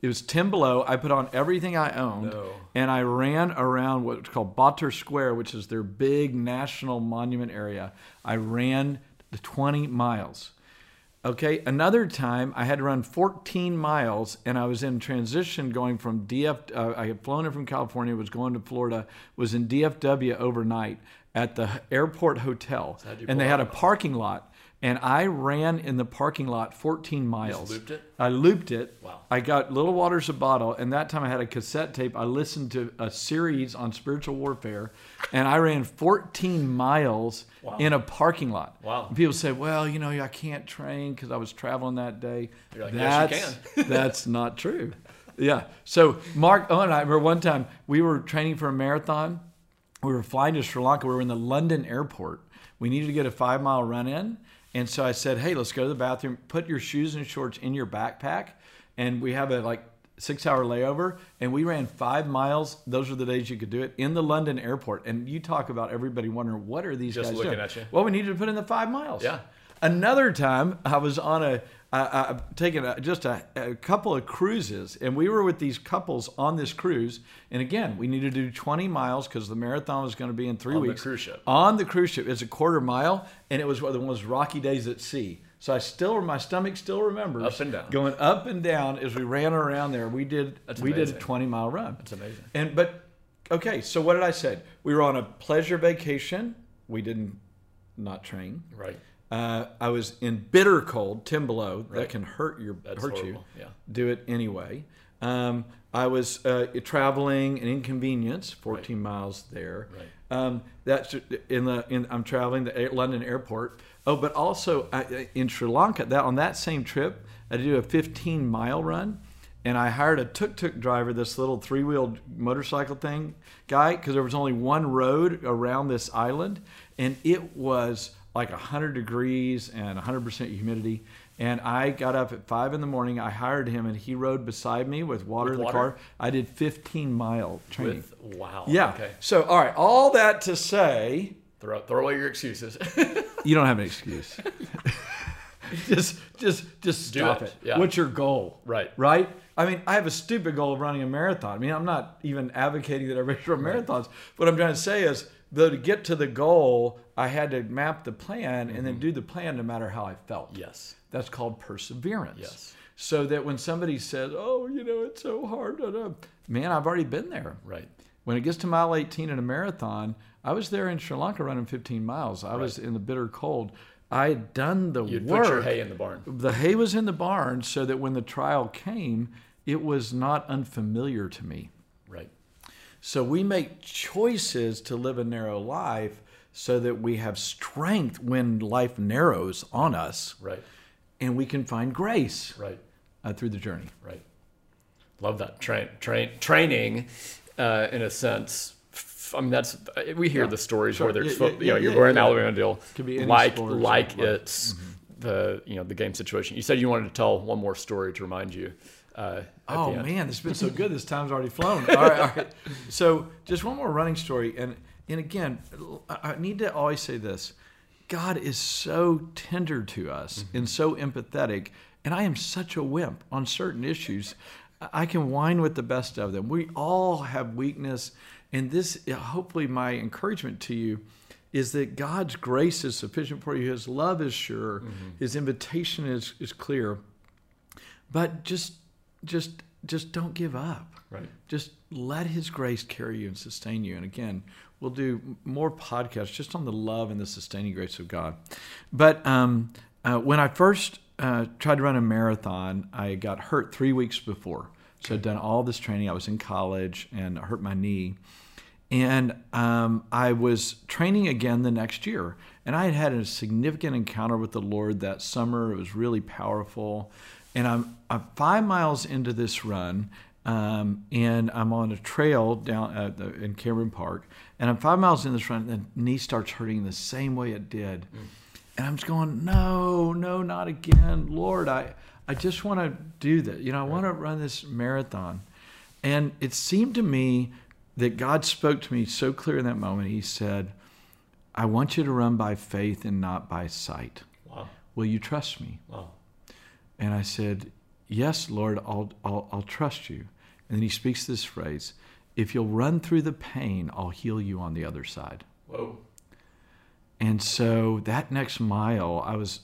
It 0.00 0.06
was 0.06 0.22
10 0.22 0.48
below. 0.48 0.84
I 0.88 0.96
put 0.96 1.10
on 1.10 1.28
everything 1.34 1.76
I 1.76 1.90
owned 1.94 2.30
No. 2.30 2.46
and 2.74 2.90
I 2.90 3.02
ran 3.02 3.52
around 3.52 4.04
what's 4.04 4.30
called 4.30 4.56
Batur 4.56 4.90
Square, 4.90 5.34
which 5.34 5.52
is 5.54 5.66
their 5.66 5.82
big 5.82 6.34
national 6.34 7.00
monument 7.00 7.52
area. 7.52 7.92
I 8.24 8.36
ran 8.36 9.00
the 9.32 9.38
20 9.38 9.86
miles. 9.86 10.52
Okay, 11.28 11.62
another 11.66 12.06
time 12.06 12.54
I 12.56 12.64
had 12.64 12.78
to 12.78 12.84
run 12.84 13.02
14 13.02 13.76
miles, 13.76 14.38
and 14.46 14.58
I 14.58 14.64
was 14.64 14.82
in 14.82 14.98
transition 14.98 15.68
going 15.68 15.98
from 15.98 16.26
DF. 16.26 16.74
Uh, 16.74 16.94
I 16.96 17.08
had 17.08 17.20
flown 17.20 17.44
in 17.44 17.52
from 17.52 17.66
California, 17.66 18.16
was 18.16 18.30
going 18.30 18.54
to 18.54 18.60
Florida, 18.60 19.06
was 19.36 19.52
in 19.52 19.68
DFW 19.68 20.38
overnight 20.38 20.98
at 21.34 21.54
the 21.54 21.82
airport 21.90 22.38
hotel, 22.38 22.98
and 23.28 23.38
they 23.38 23.46
had 23.46 23.60
a 23.60 23.66
parking 23.66 24.14
lot, 24.14 24.54
and 24.80 24.98
I 25.02 25.26
ran 25.26 25.78
in 25.80 25.96
the 25.96 26.04
parking 26.04 26.46
lot 26.46 26.72
14 26.72 27.26
miles. 27.26 27.70
looped 27.70 27.90
it? 27.90 28.00
I 28.18 28.28
looped 28.28 28.70
it. 28.70 28.96
Wow. 29.02 29.20
I 29.30 29.40
got 29.40 29.72
little 29.72 29.92
waters 29.92 30.28
a 30.28 30.32
bottle, 30.32 30.72
and 30.74 30.92
that 30.92 31.08
time 31.08 31.24
I 31.24 31.28
had 31.28 31.40
a 31.40 31.46
cassette 31.46 31.94
tape. 31.94 32.16
I 32.16 32.24
listened 32.24 32.70
to 32.72 32.92
a 32.98 33.10
series 33.10 33.74
on 33.74 33.92
spiritual 33.92 34.36
warfare, 34.36 34.92
and 35.32 35.48
I 35.48 35.56
ran 35.58 35.82
14 35.84 36.68
miles 36.68 37.44
Wow. 37.62 37.76
in 37.78 37.92
a 37.92 37.98
parking 37.98 38.50
lot. 38.50 38.76
Wow. 38.82 39.06
And 39.08 39.16
people 39.16 39.32
say, 39.32 39.50
"Well, 39.50 39.88
you 39.88 39.98
know, 39.98 40.10
I 40.10 40.28
can't 40.28 40.64
train 40.66 41.12
because 41.14 41.30
I 41.32 41.36
was 41.36 41.52
traveling 41.52 41.96
that 41.96 42.20
day." 42.20 42.50
You're 42.74 42.84
like, 42.84 42.94
"Yes, 42.94 43.58
you 43.76 43.82
that's 43.82 43.88
that's 43.88 44.26
not 44.28 44.56
true. 44.56 44.92
Yeah. 45.36 45.64
So 45.84 46.18
Mark 46.34 46.66
Owen 46.70 46.84
and 46.84 46.92
I 46.94 46.98
remember 47.00 47.18
one 47.18 47.40
time 47.40 47.66
we 47.86 48.00
were 48.00 48.20
training 48.20 48.56
for 48.56 48.68
a 48.68 48.72
marathon. 48.72 49.40
We 50.02 50.12
were 50.12 50.22
flying 50.22 50.54
to 50.54 50.62
Sri 50.62 50.80
Lanka. 50.82 51.06
We 51.08 51.14
were 51.14 51.20
in 51.20 51.26
the 51.28 51.36
London 51.36 51.84
airport. 51.84 52.42
We 52.78 52.88
needed 52.88 53.06
to 53.06 53.12
get 53.12 53.26
a 53.26 53.30
five 53.32 53.60
mile 53.60 53.82
run 53.82 54.06
in. 54.06 54.38
And 54.74 54.88
so 54.88 55.04
I 55.04 55.12
said, 55.12 55.38
Hey, 55.38 55.54
let's 55.54 55.72
go 55.72 55.82
to 55.84 55.88
the 55.88 55.94
bathroom. 55.94 56.38
Put 56.48 56.68
your 56.68 56.78
shoes 56.78 57.14
and 57.14 57.26
shorts 57.26 57.58
in 57.58 57.74
your 57.74 57.86
backpack. 57.86 58.48
And 58.96 59.20
we 59.20 59.32
have 59.32 59.50
a 59.50 59.60
like 59.60 59.82
six 60.18 60.46
hour 60.46 60.64
layover. 60.64 61.18
And 61.40 61.52
we 61.52 61.64
ran 61.64 61.86
five 61.86 62.26
miles. 62.26 62.76
Those 62.86 63.10
are 63.10 63.14
the 63.14 63.26
days 63.26 63.48
you 63.48 63.56
could 63.56 63.70
do 63.70 63.82
it 63.82 63.94
in 63.96 64.14
the 64.14 64.22
London 64.22 64.58
airport. 64.58 65.06
And 65.06 65.28
you 65.28 65.40
talk 65.40 65.70
about 65.70 65.90
everybody 65.92 66.28
wondering, 66.28 66.66
what 66.66 66.84
are 66.84 66.96
these 66.96 67.14
Just 67.14 67.30
guys 67.30 67.36
looking 67.36 67.52
doing? 67.52 67.62
at 67.64 67.76
you. 67.76 67.84
Well, 67.90 68.04
we 68.04 68.10
needed 68.10 68.28
to 68.28 68.34
put 68.34 68.48
in 68.48 68.54
the 68.54 68.62
five 68.62 68.90
miles. 68.90 69.22
Yeah. 69.22 69.40
Another 69.80 70.32
time, 70.32 70.78
I 70.84 70.96
was 70.98 71.20
on 71.20 71.44
a, 71.44 71.62
I, 71.90 72.26
I've 72.30 72.54
taken 72.54 72.84
a, 72.84 73.00
just 73.00 73.24
a, 73.24 73.42
a 73.56 73.74
couple 73.74 74.14
of 74.14 74.26
cruises, 74.26 74.96
and 75.00 75.16
we 75.16 75.28
were 75.30 75.42
with 75.42 75.58
these 75.58 75.78
couples 75.78 76.28
on 76.36 76.56
this 76.56 76.72
cruise. 76.74 77.20
And 77.50 77.62
again, 77.62 77.96
we 77.96 78.06
needed 78.08 78.34
to 78.34 78.42
do 78.42 78.50
20 78.50 78.88
miles 78.88 79.26
because 79.26 79.48
the 79.48 79.56
marathon 79.56 80.04
was 80.04 80.14
going 80.14 80.30
to 80.30 80.36
be 80.36 80.48
in 80.48 80.58
three 80.58 80.74
On 80.74 80.82
the 80.82 80.88
weeks. 80.88 81.00
cruise 81.02 81.20
ship. 81.20 81.42
On 81.46 81.78
the 81.78 81.86
cruise 81.86 82.10
ship, 82.10 82.28
it's 82.28 82.42
a 82.42 82.46
quarter 82.46 82.80
mile, 82.80 83.26
and 83.48 83.62
it 83.62 83.66
was 83.66 83.80
one 83.80 83.94
of 83.94 84.00
those 84.02 84.22
rocky 84.22 84.60
days 84.60 84.86
at 84.86 85.00
sea. 85.00 85.40
So 85.60 85.74
I 85.74 85.78
still, 85.78 86.20
my 86.20 86.36
stomach 86.38 86.76
still 86.76 87.02
remembers 87.02 87.42
Up 87.42 87.58
and 87.60 87.72
down. 87.72 87.90
going 87.90 88.14
up 88.18 88.46
and 88.46 88.62
down 88.62 88.98
as 88.98 89.14
we 89.14 89.22
ran 89.24 89.52
around 89.54 89.92
there. 89.92 90.08
We 90.08 90.24
did, 90.24 90.60
That's 90.66 90.80
we 90.80 90.92
did 90.92 91.08
a 91.08 91.12
20 91.12 91.46
mile 91.46 91.70
run. 91.70 91.96
That's 91.98 92.12
amazing. 92.12 92.44
And 92.54 92.76
but 92.76 93.08
okay, 93.50 93.80
so 93.80 94.00
what 94.00 94.14
did 94.14 94.22
I 94.22 94.30
say? 94.30 94.58
We 94.84 94.94
were 94.94 95.02
on 95.02 95.16
a 95.16 95.22
pleasure 95.22 95.78
vacation. 95.78 96.54
We 96.86 97.02
didn't 97.02 97.40
not 97.96 98.22
train. 98.22 98.62
Right. 98.76 98.98
Uh, 99.30 99.66
I 99.80 99.88
was 99.88 100.14
in 100.20 100.46
bitter 100.50 100.80
cold, 100.80 101.26
10 101.26 101.46
below. 101.46 101.86
That 101.90 102.08
can 102.08 102.22
hurt 102.22 102.60
your 102.60 102.76
That's 102.82 103.02
hurt 103.02 103.12
horrible, 103.12 103.44
you. 103.56 103.60
yeah. 103.62 103.68
Do 103.90 104.08
it 104.08 104.24
anyway. 104.26 104.84
Um, 105.20 105.64
I 105.92 106.06
was 106.06 106.44
uh, 106.46 106.66
traveling 106.84 107.58
an 107.60 107.68
inconvenience, 107.68 108.50
14 108.50 109.00
miles 109.00 109.44
there. 109.52 109.88
Right. 109.94 110.06
Um, 110.30 110.62
that's 110.84 111.14
in 111.48 111.64
the 111.64 111.86
in 111.88 112.06
I'm 112.10 112.22
traveling 112.22 112.64
the 112.64 112.90
London 112.92 113.22
airport. 113.22 113.80
Oh, 114.06 114.16
but 114.16 114.32
also 114.34 114.88
I, 114.92 115.28
in 115.34 115.48
Sri 115.48 115.68
Lanka, 115.68 116.04
that 116.04 116.24
on 116.24 116.34
that 116.36 116.56
same 116.56 116.84
trip, 116.84 117.24
I 117.50 117.56
did 117.56 117.74
a 117.74 117.82
15 117.82 118.46
mile 118.46 118.82
run, 118.84 119.20
and 119.64 119.78
I 119.78 119.88
hired 119.88 120.20
a 120.20 120.26
tuk 120.26 120.56
tuk 120.56 120.78
driver, 120.78 121.14
this 121.14 121.38
little 121.38 121.56
three 121.58 121.82
wheeled 121.82 122.18
motorcycle 122.36 122.96
thing 122.96 123.34
guy, 123.68 123.96
because 123.96 124.12
there 124.14 124.22
was 124.22 124.34
only 124.34 124.52
one 124.52 124.90
road 124.90 125.42
around 125.44 125.88
this 125.88 126.12
island, 126.12 126.60
and 126.98 127.16
it 127.24 127.56
was 127.56 128.10
like 128.34 128.50
100 128.50 128.92
degrees 128.94 129.68
and 129.68 129.98
100% 129.98 130.54
humidity. 130.54 131.04
And 131.38 131.60
I 131.60 131.90
got 131.90 132.14
up 132.14 132.32
at 132.32 132.46
five 132.46 132.74
in 132.74 132.80
the 132.80 132.86
morning. 132.86 133.18
I 133.20 133.30
hired 133.30 133.68
him, 133.68 133.86
and 133.86 133.96
he 133.96 134.14
rode 134.14 134.44
beside 134.44 134.88
me 134.88 135.02
with 135.02 135.26
water 135.26 135.50
With 135.50 135.54
in 135.54 135.58
the 135.60 135.64
water? 135.64 135.78
car. 135.78 135.98
I 136.18 136.30
did 136.30 136.48
15 136.48 137.12
mile 137.12 137.60
training. 137.70 138.04
With 138.20 138.36
wow. 138.36 138.64
yeah. 138.66 138.90
Okay. 138.94 139.10
So, 139.20 139.42
all 139.44 139.58
right, 139.58 139.74
all 139.76 140.10
that 140.12 140.40
to 140.42 140.56
say, 140.56 141.34
Throw 141.60 141.80
throw 141.80 142.02
away 142.02 142.14
your 142.14 142.28
excuses. 142.28 142.78
you 143.44 143.54
don't 143.56 143.66
have 143.66 143.80
an 143.80 143.84
excuse. 143.84 144.38
just, 145.86 146.18
just, 146.36 146.64
just 146.80 147.12
Do 147.12 147.18
stop 147.20 147.42
it. 147.42 147.46
it. 147.46 147.54
Yeah. 147.68 147.78
What's 147.78 147.96
your 147.96 148.06
goal? 148.06 148.60
Right. 148.64 148.90
Right. 148.96 149.28
I 149.56 149.66
mean, 149.66 149.82
I 149.86 149.94
have 149.94 150.06
a 150.06 150.10
stupid 150.10 150.54
goal 150.54 150.72
of 150.72 150.80
running 150.80 151.02
a 151.02 151.06
marathon. 151.06 151.56
I 151.56 151.58
mean, 151.58 151.70
I'm 151.72 151.84
not 151.84 152.20
even 152.22 152.52
advocating 152.52 153.08
that 153.08 153.16
everybody 153.16 153.42
should 153.44 153.60
run 153.60 153.60
marathons. 153.84 154.08
What 154.36 154.48
I'm 154.48 154.56
trying 154.56 154.72
to 154.74 154.78
say 154.80 155.02
is, 155.02 155.28
though, 155.52 155.70
to 155.70 155.76
get 155.76 156.04
to 156.04 156.16
the 156.16 156.26
goal, 156.26 157.00
I 157.16 157.28
had 157.28 157.50
to 157.52 157.62
map 157.62 158.04
the 158.04 158.12
plan 158.12 158.70
and 158.70 158.86
then 158.86 158.94
mm-hmm. 158.94 159.00
do 159.00 159.12
the 159.12 159.22
plan 159.22 159.56
no 159.56 159.62
matter 159.62 159.88
how 159.88 160.04
I 160.04 160.16
felt. 160.26 160.56
yes. 160.56 160.94
That's 161.10 161.28
called 161.28 161.58
perseverance. 161.58 162.38
Yes. 162.40 162.74
So 162.94 163.24
that 163.26 163.44
when 163.44 163.56
somebody 163.56 163.98
says, 163.98 164.32
"Oh, 164.34 164.66
you 164.66 164.84
know, 164.84 165.04
it's 165.04 165.22
so 165.22 165.46
hard," 165.46 165.78
da, 165.78 165.90
da," 165.90 166.10
man, 166.48 166.70
I've 166.70 166.86
already 166.86 167.04
been 167.04 167.30
there. 167.30 167.56
Right. 167.64 167.88
When 168.24 168.36
it 168.36 168.42
gets 168.42 168.58
to 168.58 168.66
mile 168.66 168.94
18 168.94 169.30
in 169.30 169.38
a 169.38 169.42
marathon, 169.42 170.16
I 170.44 170.52
was 170.52 170.68
there 170.68 170.88
in 170.88 170.98
Sri 170.98 171.16
Lanka 171.16 171.44
running 171.44 171.64
15 171.64 172.04
miles. 172.04 172.44
I 172.44 172.56
was 172.56 172.78
in 172.78 172.92
the 172.92 172.98
bitter 172.98 173.28
cold. 173.28 173.72
I 174.10 174.28
had 174.28 174.52
done 174.52 174.92
the 174.92 175.02
work. 175.02 175.12
You'd 175.12 175.26
work. 175.26 175.44
put 175.44 175.52
your 175.52 175.62
hay 175.62 175.80
in 175.80 175.88
the 175.88 175.94
barn. 175.94 176.22
The 176.26 176.52
hay 176.52 176.74
was 176.74 176.94
in 176.94 177.04
the 177.04 177.12
barn 177.12 177.62
so 177.62 177.84
that 177.84 177.98
when 177.98 178.14
the 178.14 178.22
trial 178.22 178.68
came, 178.68 179.30
it 179.66 179.82
was 179.82 180.12
not 180.12 180.46
unfamiliar 180.48 181.28
to 181.28 181.46
me. 181.46 181.70
So 183.00 183.22
we 183.22 183.42
make 183.42 183.80
choices 183.80 184.80
to 184.82 184.96
live 184.96 185.18
a 185.18 185.24
narrow 185.24 185.58
life 185.58 186.20
so 186.52 186.80
that 186.80 187.00
we 187.00 187.16
have 187.18 187.38
strength 187.38 188.20
when 188.20 188.58
life 188.58 188.98
narrows 188.98 189.64
on 189.72 189.94
us 189.94 190.34
Right. 190.40 190.62
and 191.20 191.36
we 191.36 191.46
can 191.46 191.64
find 191.64 191.94
grace 191.94 192.56
Right. 192.58 192.78
uh, 193.24 193.32
through 193.32 193.50
the 193.50 193.58
journey. 193.58 193.86
Right. 194.04 194.20
Love 195.20 195.38
that. 195.38 195.60
Train, 195.60 195.88
train, 196.00 196.30
training, 196.40 197.06
uh, 197.58 197.88
in 197.92 198.02
a 198.02 198.10
sense. 198.10 198.74
f- 198.92 199.34
I 199.36 199.40
mean, 199.40 199.50
that's 199.50 199.76
we 200.16 200.28
hear 200.28 200.44
Yeah. 200.44 200.50
the 200.50 200.56
stories 200.58 200.96
Sure. 200.96 201.06
where 201.06 201.12
there's 201.12 201.32
yeah, 201.32 201.38
fo- 201.38 201.48
yeah, 201.48 201.58
you 201.60 201.66
know, 201.72 201.76
you're 201.76 201.96
wearing 201.96 202.16
yeah. 202.16 202.24
Alabama 202.24 202.52
deal, 202.52 202.80
like 203.26 203.58
like 203.58 204.18
it's 204.18 204.74
the 205.20 205.62
you 205.66 205.76
know 205.76 205.82
the 205.84 205.94
game 205.94 206.14
situation. 206.14 206.56
You 206.56 206.62
said 206.62 206.80
you 206.80 206.88
wanted 206.88 207.08
to 207.08 207.14
tell 207.14 207.40
one 207.40 207.58
more 207.58 207.74
story 207.74 208.12
to 208.14 208.22
remind 208.22 208.54
you. 208.54 208.72
Uh, 209.18 209.42
Oh 209.68 209.92
man, 209.96 210.28
this 210.28 210.36
has 210.36 210.44
been 210.44 210.54
so 210.54 210.70
good. 210.70 210.92
This 210.92 211.04
time's 211.04 211.32
already 211.32 211.48
flown. 211.48 211.84
All 211.90 211.96
right, 211.96 212.20
all 212.20 212.32
right. 212.36 212.46
So 212.88 213.26
just 213.44 213.64
one 213.64 213.76
more 213.76 213.90
running 213.90 214.16
story, 214.16 214.54
and 214.56 214.76
and 215.08 215.18
again, 215.18 215.58
I 216.08 216.32
I 216.32 216.36
need 216.38 216.60
to 216.60 216.72
always 216.72 217.00
say 217.00 217.16
this: 217.18 217.52
God 218.06 218.36
is 218.38 218.56
so 218.56 219.28
tender 219.34 219.82
to 219.82 220.10
us 220.10 220.44
and 220.54 220.68
so 220.68 220.94
empathetic, 220.94 221.68
and 222.04 222.14
I 222.14 222.22
am 222.22 222.36
such 222.36 222.76
a 222.76 222.82
wimp 222.82 223.24
on 223.32 223.44
certain 223.44 223.84
issues. 223.84 224.36
I 224.92 225.04
can 225.04 225.30
whine 225.30 225.60
with 225.60 225.74
the 225.74 225.82
best 225.82 226.16
of 226.16 226.32
them. 226.32 226.48
We 226.48 226.68
all 226.76 227.18
have 227.18 227.56
weakness, 227.56 228.12
and 228.52 228.70
this 228.70 228.98
hopefully 229.10 229.66
my 229.66 229.94
encouragement 229.94 230.60
to 230.60 230.74
you 230.74 231.00
is 231.52 231.72
that 231.72 231.96
God's 231.96 232.36
grace 232.36 232.84
is 232.84 232.94
sufficient 232.94 233.42
for 233.42 233.56
you. 233.56 233.70
His 233.70 233.88
love 233.88 234.22
is 234.22 234.32
sure. 234.32 234.84
His 235.18 235.34
invitation 235.34 236.06
is 236.06 236.34
is 236.38 236.52
clear 236.52 236.98
but 238.10 238.42
just 238.42 238.72
just 239.24 239.62
just 239.86 240.12
don't 240.12 240.34
give 240.34 240.54
up 240.56 240.92
Right. 241.10 241.28
just 241.46 241.70
let 241.90 242.26
his 242.26 242.50
grace 242.50 242.82
carry 242.82 243.18
you 243.18 243.28
and 243.28 243.38
sustain 243.38 243.82
you 243.84 243.96
and 243.96 244.04
again 244.04 244.42
we'll 244.80 244.90
do 244.90 245.36
more 245.44 245.70
podcasts 245.70 246.32
just 246.32 246.54
on 246.54 246.64
the 246.66 246.72
love 246.72 247.10
and 247.10 247.18
the 247.18 247.26
sustaining 247.26 247.72
grace 247.72 247.98
of 247.98 248.08
god 248.08 248.34
but 248.92 249.24
um, 249.26 249.72
uh, 250.04 250.18
when 250.18 250.38
i 250.38 250.48
first 250.48 250.98
uh, 251.18 251.46
tried 251.58 251.76
to 251.76 251.82
run 251.82 251.96
a 251.96 252.00
marathon 252.00 252.88
i 252.92 253.14
got 253.14 253.40
hurt 253.40 253.74
three 253.74 253.92
weeks 253.92 254.18
before 254.18 254.68
so 255.00 255.14
i'd 255.14 255.22
done 255.22 255.38
all 255.38 255.62
this 255.62 255.78
training 255.78 256.10
i 256.10 256.12
was 256.12 256.28
in 256.28 256.36
college 256.38 257.08
and 257.16 257.38
I 257.38 257.42
hurt 257.42 257.62
my 257.62 257.74
knee 257.74 258.16
and 258.90 259.34
um, 259.52 260.04
I 260.10 260.32
was 260.32 260.76
training 260.86 261.28
again 261.28 261.60
the 261.60 261.70
next 261.70 262.06
year. 262.06 262.36
And 262.64 262.74
I 262.74 262.86
had 262.86 262.94
had 262.94 263.12
a 263.12 263.24
significant 263.26 263.94
encounter 263.94 264.36
with 264.38 264.52
the 264.52 264.62
Lord 264.62 265.00
that 265.00 265.20
summer. 265.20 265.72
It 265.72 265.76
was 265.76 265.94
really 265.94 266.22
powerful. 266.22 267.10
And 267.54 267.66
I'm, 267.66 267.96
I'm 268.10 268.26
five 268.36 268.64
miles 268.64 269.04
into 269.04 269.32
this 269.32 269.64
run, 269.64 270.10
um, 270.44 271.04
and 271.10 271.50
I'm 271.52 271.72
on 271.72 271.92
a 271.92 271.96
trail 271.96 272.54
down 272.54 273.14
the, 273.16 273.34
in 273.42 273.54
Cameron 273.54 273.90
Park. 273.90 274.28
And 274.58 274.70
I'm 274.70 274.76
five 274.76 274.98
miles 274.98 275.26
in 275.26 275.32
this 275.32 275.48
run, 275.50 275.68
and 275.68 275.86
the 275.94 276.02
knee 276.02 276.18
starts 276.18 276.52
hurting 276.52 276.84
the 276.84 276.92
same 276.92 277.36
way 277.36 277.52
it 277.52 277.68
did. 277.70 278.06
And 278.76 278.86
I'm 278.86 278.96
just 278.96 279.06
going, 279.06 279.44
no, 279.44 280.12
no, 280.12 280.42
not 280.42 280.68
again. 280.68 281.26
Lord, 281.30 281.68
I, 281.68 281.94
I 282.28 282.34
just 282.34 282.64
want 282.64 282.80
to 282.80 282.96
do 283.18 283.42
that. 283.42 283.58
You 283.58 283.72
know, 283.72 283.80
I 283.80 283.88
want 283.88 284.04
to 284.04 284.12
run 284.12 284.40
this 284.40 284.64
marathon. 284.64 285.42
And 286.02 286.32
it 286.40 286.54
seemed 286.54 286.94
to 286.94 287.02
me 287.02 287.52
that 287.96 288.16
God 288.16 288.44
spoke 288.44 288.80
to 288.82 288.94
me 288.94 289.04
so 289.04 289.32
clear 289.32 289.58
in 289.58 289.64
that 289.64 289.76
moment. 289.76 290.08
He 290.08 290.20
said, 290.20 290.72
I 291.54 291.64
want 291.64 291.96
you 291.96 292.04
to 292.04 292.12
run 292.12 292.36
by 292.36 292.54
faith 292.54 293.04
and 293.04 293.20
not 293.20 293.48
by 293.48 293.66
sight. 293.66 294.22
Wow. 294.48 294.68
Will 294.94 295.06
you 295.06 295.18
trust 295.18 295.60
me? 295.60 295.80
Wow. 295.88 296.10
And 296.98 297.14
I 297.14 297.22
said, 297.22 297.70
Yes, 298.08 298.48
Lord, 298.48 298.78
I'll, 298.78 299.12
I'll, 299.24 299.48
I'll 299.52 299.62
trust 299.62 300.08
you. 300.08 300.26
And 300.68 300.76
then 300.76 300.82
he 300.82 300.88
speaks 300.88 301.26
this 301.26 301.44
phrase 301.44 301.94
If 302.36 302.54
you'll 302.54 302.66
run 302.66 303.00
through 303.00 303.22
the 303.22 303.32
pain, 303.32 303.90
I'll 303.94 304.10
heal 304.10 304.40
you 304.40 304.60
on 304.60 304.74
the 304.74 304.84
other 304.84 305.04
side. 305.04 305.44
Whoa. 305.66 305.98
And 307.20 307.42
so 307.42 308.00
that 308.04 308.30
next 308.30 308.60
mile, 308.60 309.22
I 309.24 309.36
was, 309.36 309.60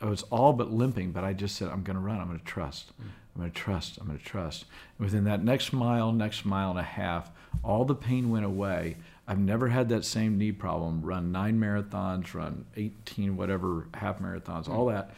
I 0.00 0.06
was 0.06 0.22
all 0.24 0.52
but 0.52 0.72
limping, 0.72 1.12
but 1.12 1.24
I 1.24 1.32
just 1.32 1.56
said, 1.56 1.68
I'm 1.68 1.82
going 1.82 1.96
to 1.96 2.02
run. 2.02 2.20
I'm 2.20 2.28
going 2.28 2.38
to 2.38 2.44
mm. 2.44 2.48
trust. 2.48 2.92
I'm 2.98 3.40
going 3.40 3.50
to 3.50 3.58
trust. 3.58 3.98
I'm 3.98 4.06
going 4.06 4.18
to 4.18 4.24
trust. 4.24 4.66
And 4.98 5.06
within 5.06 5.24
that 5.24 5.42
next 5.42 5.72
mile, 5.72 6.12
next 6.12 6.44
mile 6.44 6.70
and 6.70 6.78
a 6.78 6.84
half, 6.84 7.30
all 7.64 7.84
the 7.84 7.94
pain 7.94 8.30
went 8.30 8.44
away. 8.44 8.96
I've 9.26 9.38
never 9.38 9.68
had 9.68 9.88
that 9.88 10.04
same 10.04 10.38
knee 10.38 10.52
problem. 10.52 11.02
Run 11.02 11.32
nine 11.32 11.58
marathons, 11.58 12.34
run 12.34 12.66
18 12.76 13.36
whatever 13.36 13.86
half 13.94 14.20
marathons, 14.20 14.68
all 14.68 14.86
mm. 14.86 14.94
that. 14.94 15.14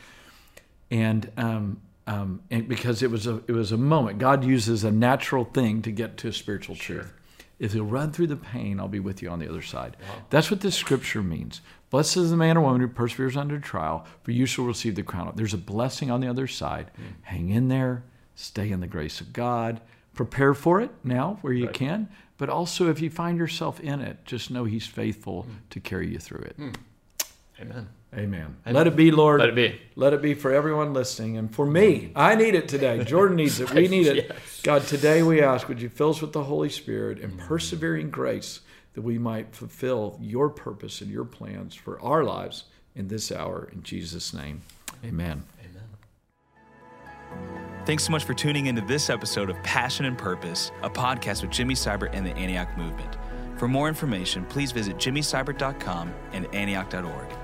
And 0.95 1.31
um, 1.37 1.81
um, 2.07 2.41
and 2.51 2.69
because 2.69 3.03
it 3.03 3.11
was 3.11 3.27
a 3.27 3.43
it 3.49 3.53
was 3.53 3.73
a 3.73 3.77
moment. 3.77 4.19
God 4.19 4.45
uses 4.45 4.85
a 4.85 4.91
natural 4.93 5.45
thing 5.45 5.83
to 5.83 5.91
get 5.91 6.17
to 6.19 6.29
a 6.29 6.33
spiritual 6.33 6.77
truth. 6.77 7.13
If 7.59 7.75
you'll 7.75 7.87
run 7.87 8.13
through 8.13 8.27
the 8.29 8.37
pain, 8.37 8.79
I'll 8.79 8.89
be 8.89 9.01
with 9.01 9.23
you 9.23 9.29
on 9.31 9.39
the 9.39 9.49
other 9.49 9.63
side. 9.63 9.97
That's 10.31 10.51
what 10.51 10.61
this 10.61 10.75
scripture 10.77 11.23
means. 11.23 11.61
Blessed 11.91 12.17
is 12.19 12.31
the 12.31 12.37
man 12.37 12.57
or 12.57 12.61
woman 12.63 12.81
who 12.81 12.89
perseveres 12.89 13.37
under 13.37 13.59
trial, 13.59 14.05
for 14.23 14.33
you 14.33 14.45
shall 14.47 14.65
receive 14.65 14.95
the 14.97 15.03
crown. 15.03 15.33
There's 15.37 15.55
a 15.55 15.59
blessing 15.59 16.11
on 16.11 16.21
the 16.21 16.29
other 16.29 16.47
side. 16.49 16.91
Hang 17.23 17.51
in 17.51 17.69
there, 17.69 18.03
stay 18.35 18.71
in 18.71 18.81
the 18.81 18.87
grace 18.89 19.21
of 19.21 19.33
God, 19.33 19.81
prepare 20.15 20.53
for 20.55 20.81
it 20.81 20.91
now 21.05 21.39
where 21.43 21.53
you 21.53 21.67
Right. 21.67 21.75
can. 21.75 22.09
But 22.37 22.49
also, 22.51 22.89
if 22.91 23.01
you 23.01 23.09
find 23.11 23.39
yourself 23.39 23.79
in 23.81 24.01
it, 24.01 24.25
just 24.25 24.51
know 24.51 24.65
He's 24.65 24.87
faithful 24.87 25.47
to 25.71 25.81
carry 25.81 26.09
you 26.13 26.19
through 26.19 26.43
it. 26.51 26.57
Amen. 27.61 27.89
Amen. 28.17 28.57
Let 28.67 28.87
it 28.87 28.95
be, 28.95 29.11
Lord. 29.11 29.41
Let 29.41 29.49
it 29.51 29.55
be. 29.55 29.81
Let 29.97 30.13
it 30.13 30.23
be 30.23 30.35
for 30.35 30.53
everyone 30.53 30.93
listening. 30.93 31.37
And 31.37 31.53
for 31.53 31.67
me, 31.67 32.13
I 32.15 32.35
need 32.37 32.55
it 32.55 32.69
today. 32.69 33.03
Jordan 33.03 33.37
needs 33.37 33.59
it. 33.61 33.71
We 33.73 33.89
need 33.97 34.07
it. 34.07 34.27
Yes. 34.29 34.61
God, 34.63 34.83
today 34.87 35.23
we 35.23 35.43
ask, 35.43 35.69
would 35.69 35.83
you 35.83 35.89
fill 35.89 36.11
us 36.11 36.21
with 36.21 36.33
the 36.33 36.45
Holy 36.45 36.69
Spirit 36.69 37.19
and 37.19 37.39
persevering 37.39 38.11
grace 38.11 38.61
that 38.95 39.03
we 39.03 39.19
might 39.19 39.55
fulfill 39.55 40.19
your 40.21 40.49
purpose 40.49 41.01
and 41.01 41.11
your 41.11 41.25
plans 41.25 41.75
for 41.75 42.01
our 42.01 42.25
lives 42.25 42.65
in 42.95 43.09
this 43.09 43.31
hour. 43.31 43.69
In 43.73 43.83
Jesus' 43.83 44.33
name, 44.33 44.63
amen. 45.05 45.43
amen. 45.61 45.83
Thanks 47.85 48.05
so 48.05 48.13
much 48.13 48.25
for 48.25 48.35
tuning 48.35 48.67
into 48.67 48.83
this 48.83 49.11
episode 49.11 49.51
of 49.51 49.61
Passion 49.63 50.07
and 50.07 50.17
Purpose, 50.17 50.71
a 50.83 50.91
podcast 50.91 51.43
with 51.43 51.51
Jimmy 51.51 51.75
Seibert 51.75 52.11
and 52.13 52.25
the 52.25 52.35
Antioch 52.37 52.77
Movement. 52.79 53.17
For 53.59 53.69
more 53.69 53.89
information, 53.89 54.45
please 54.47 54.73
visit 54.73 54.97
jimmyseibert.com 54.97 56.13
and 56.33 56.47
antioch.org. 56.55 57.44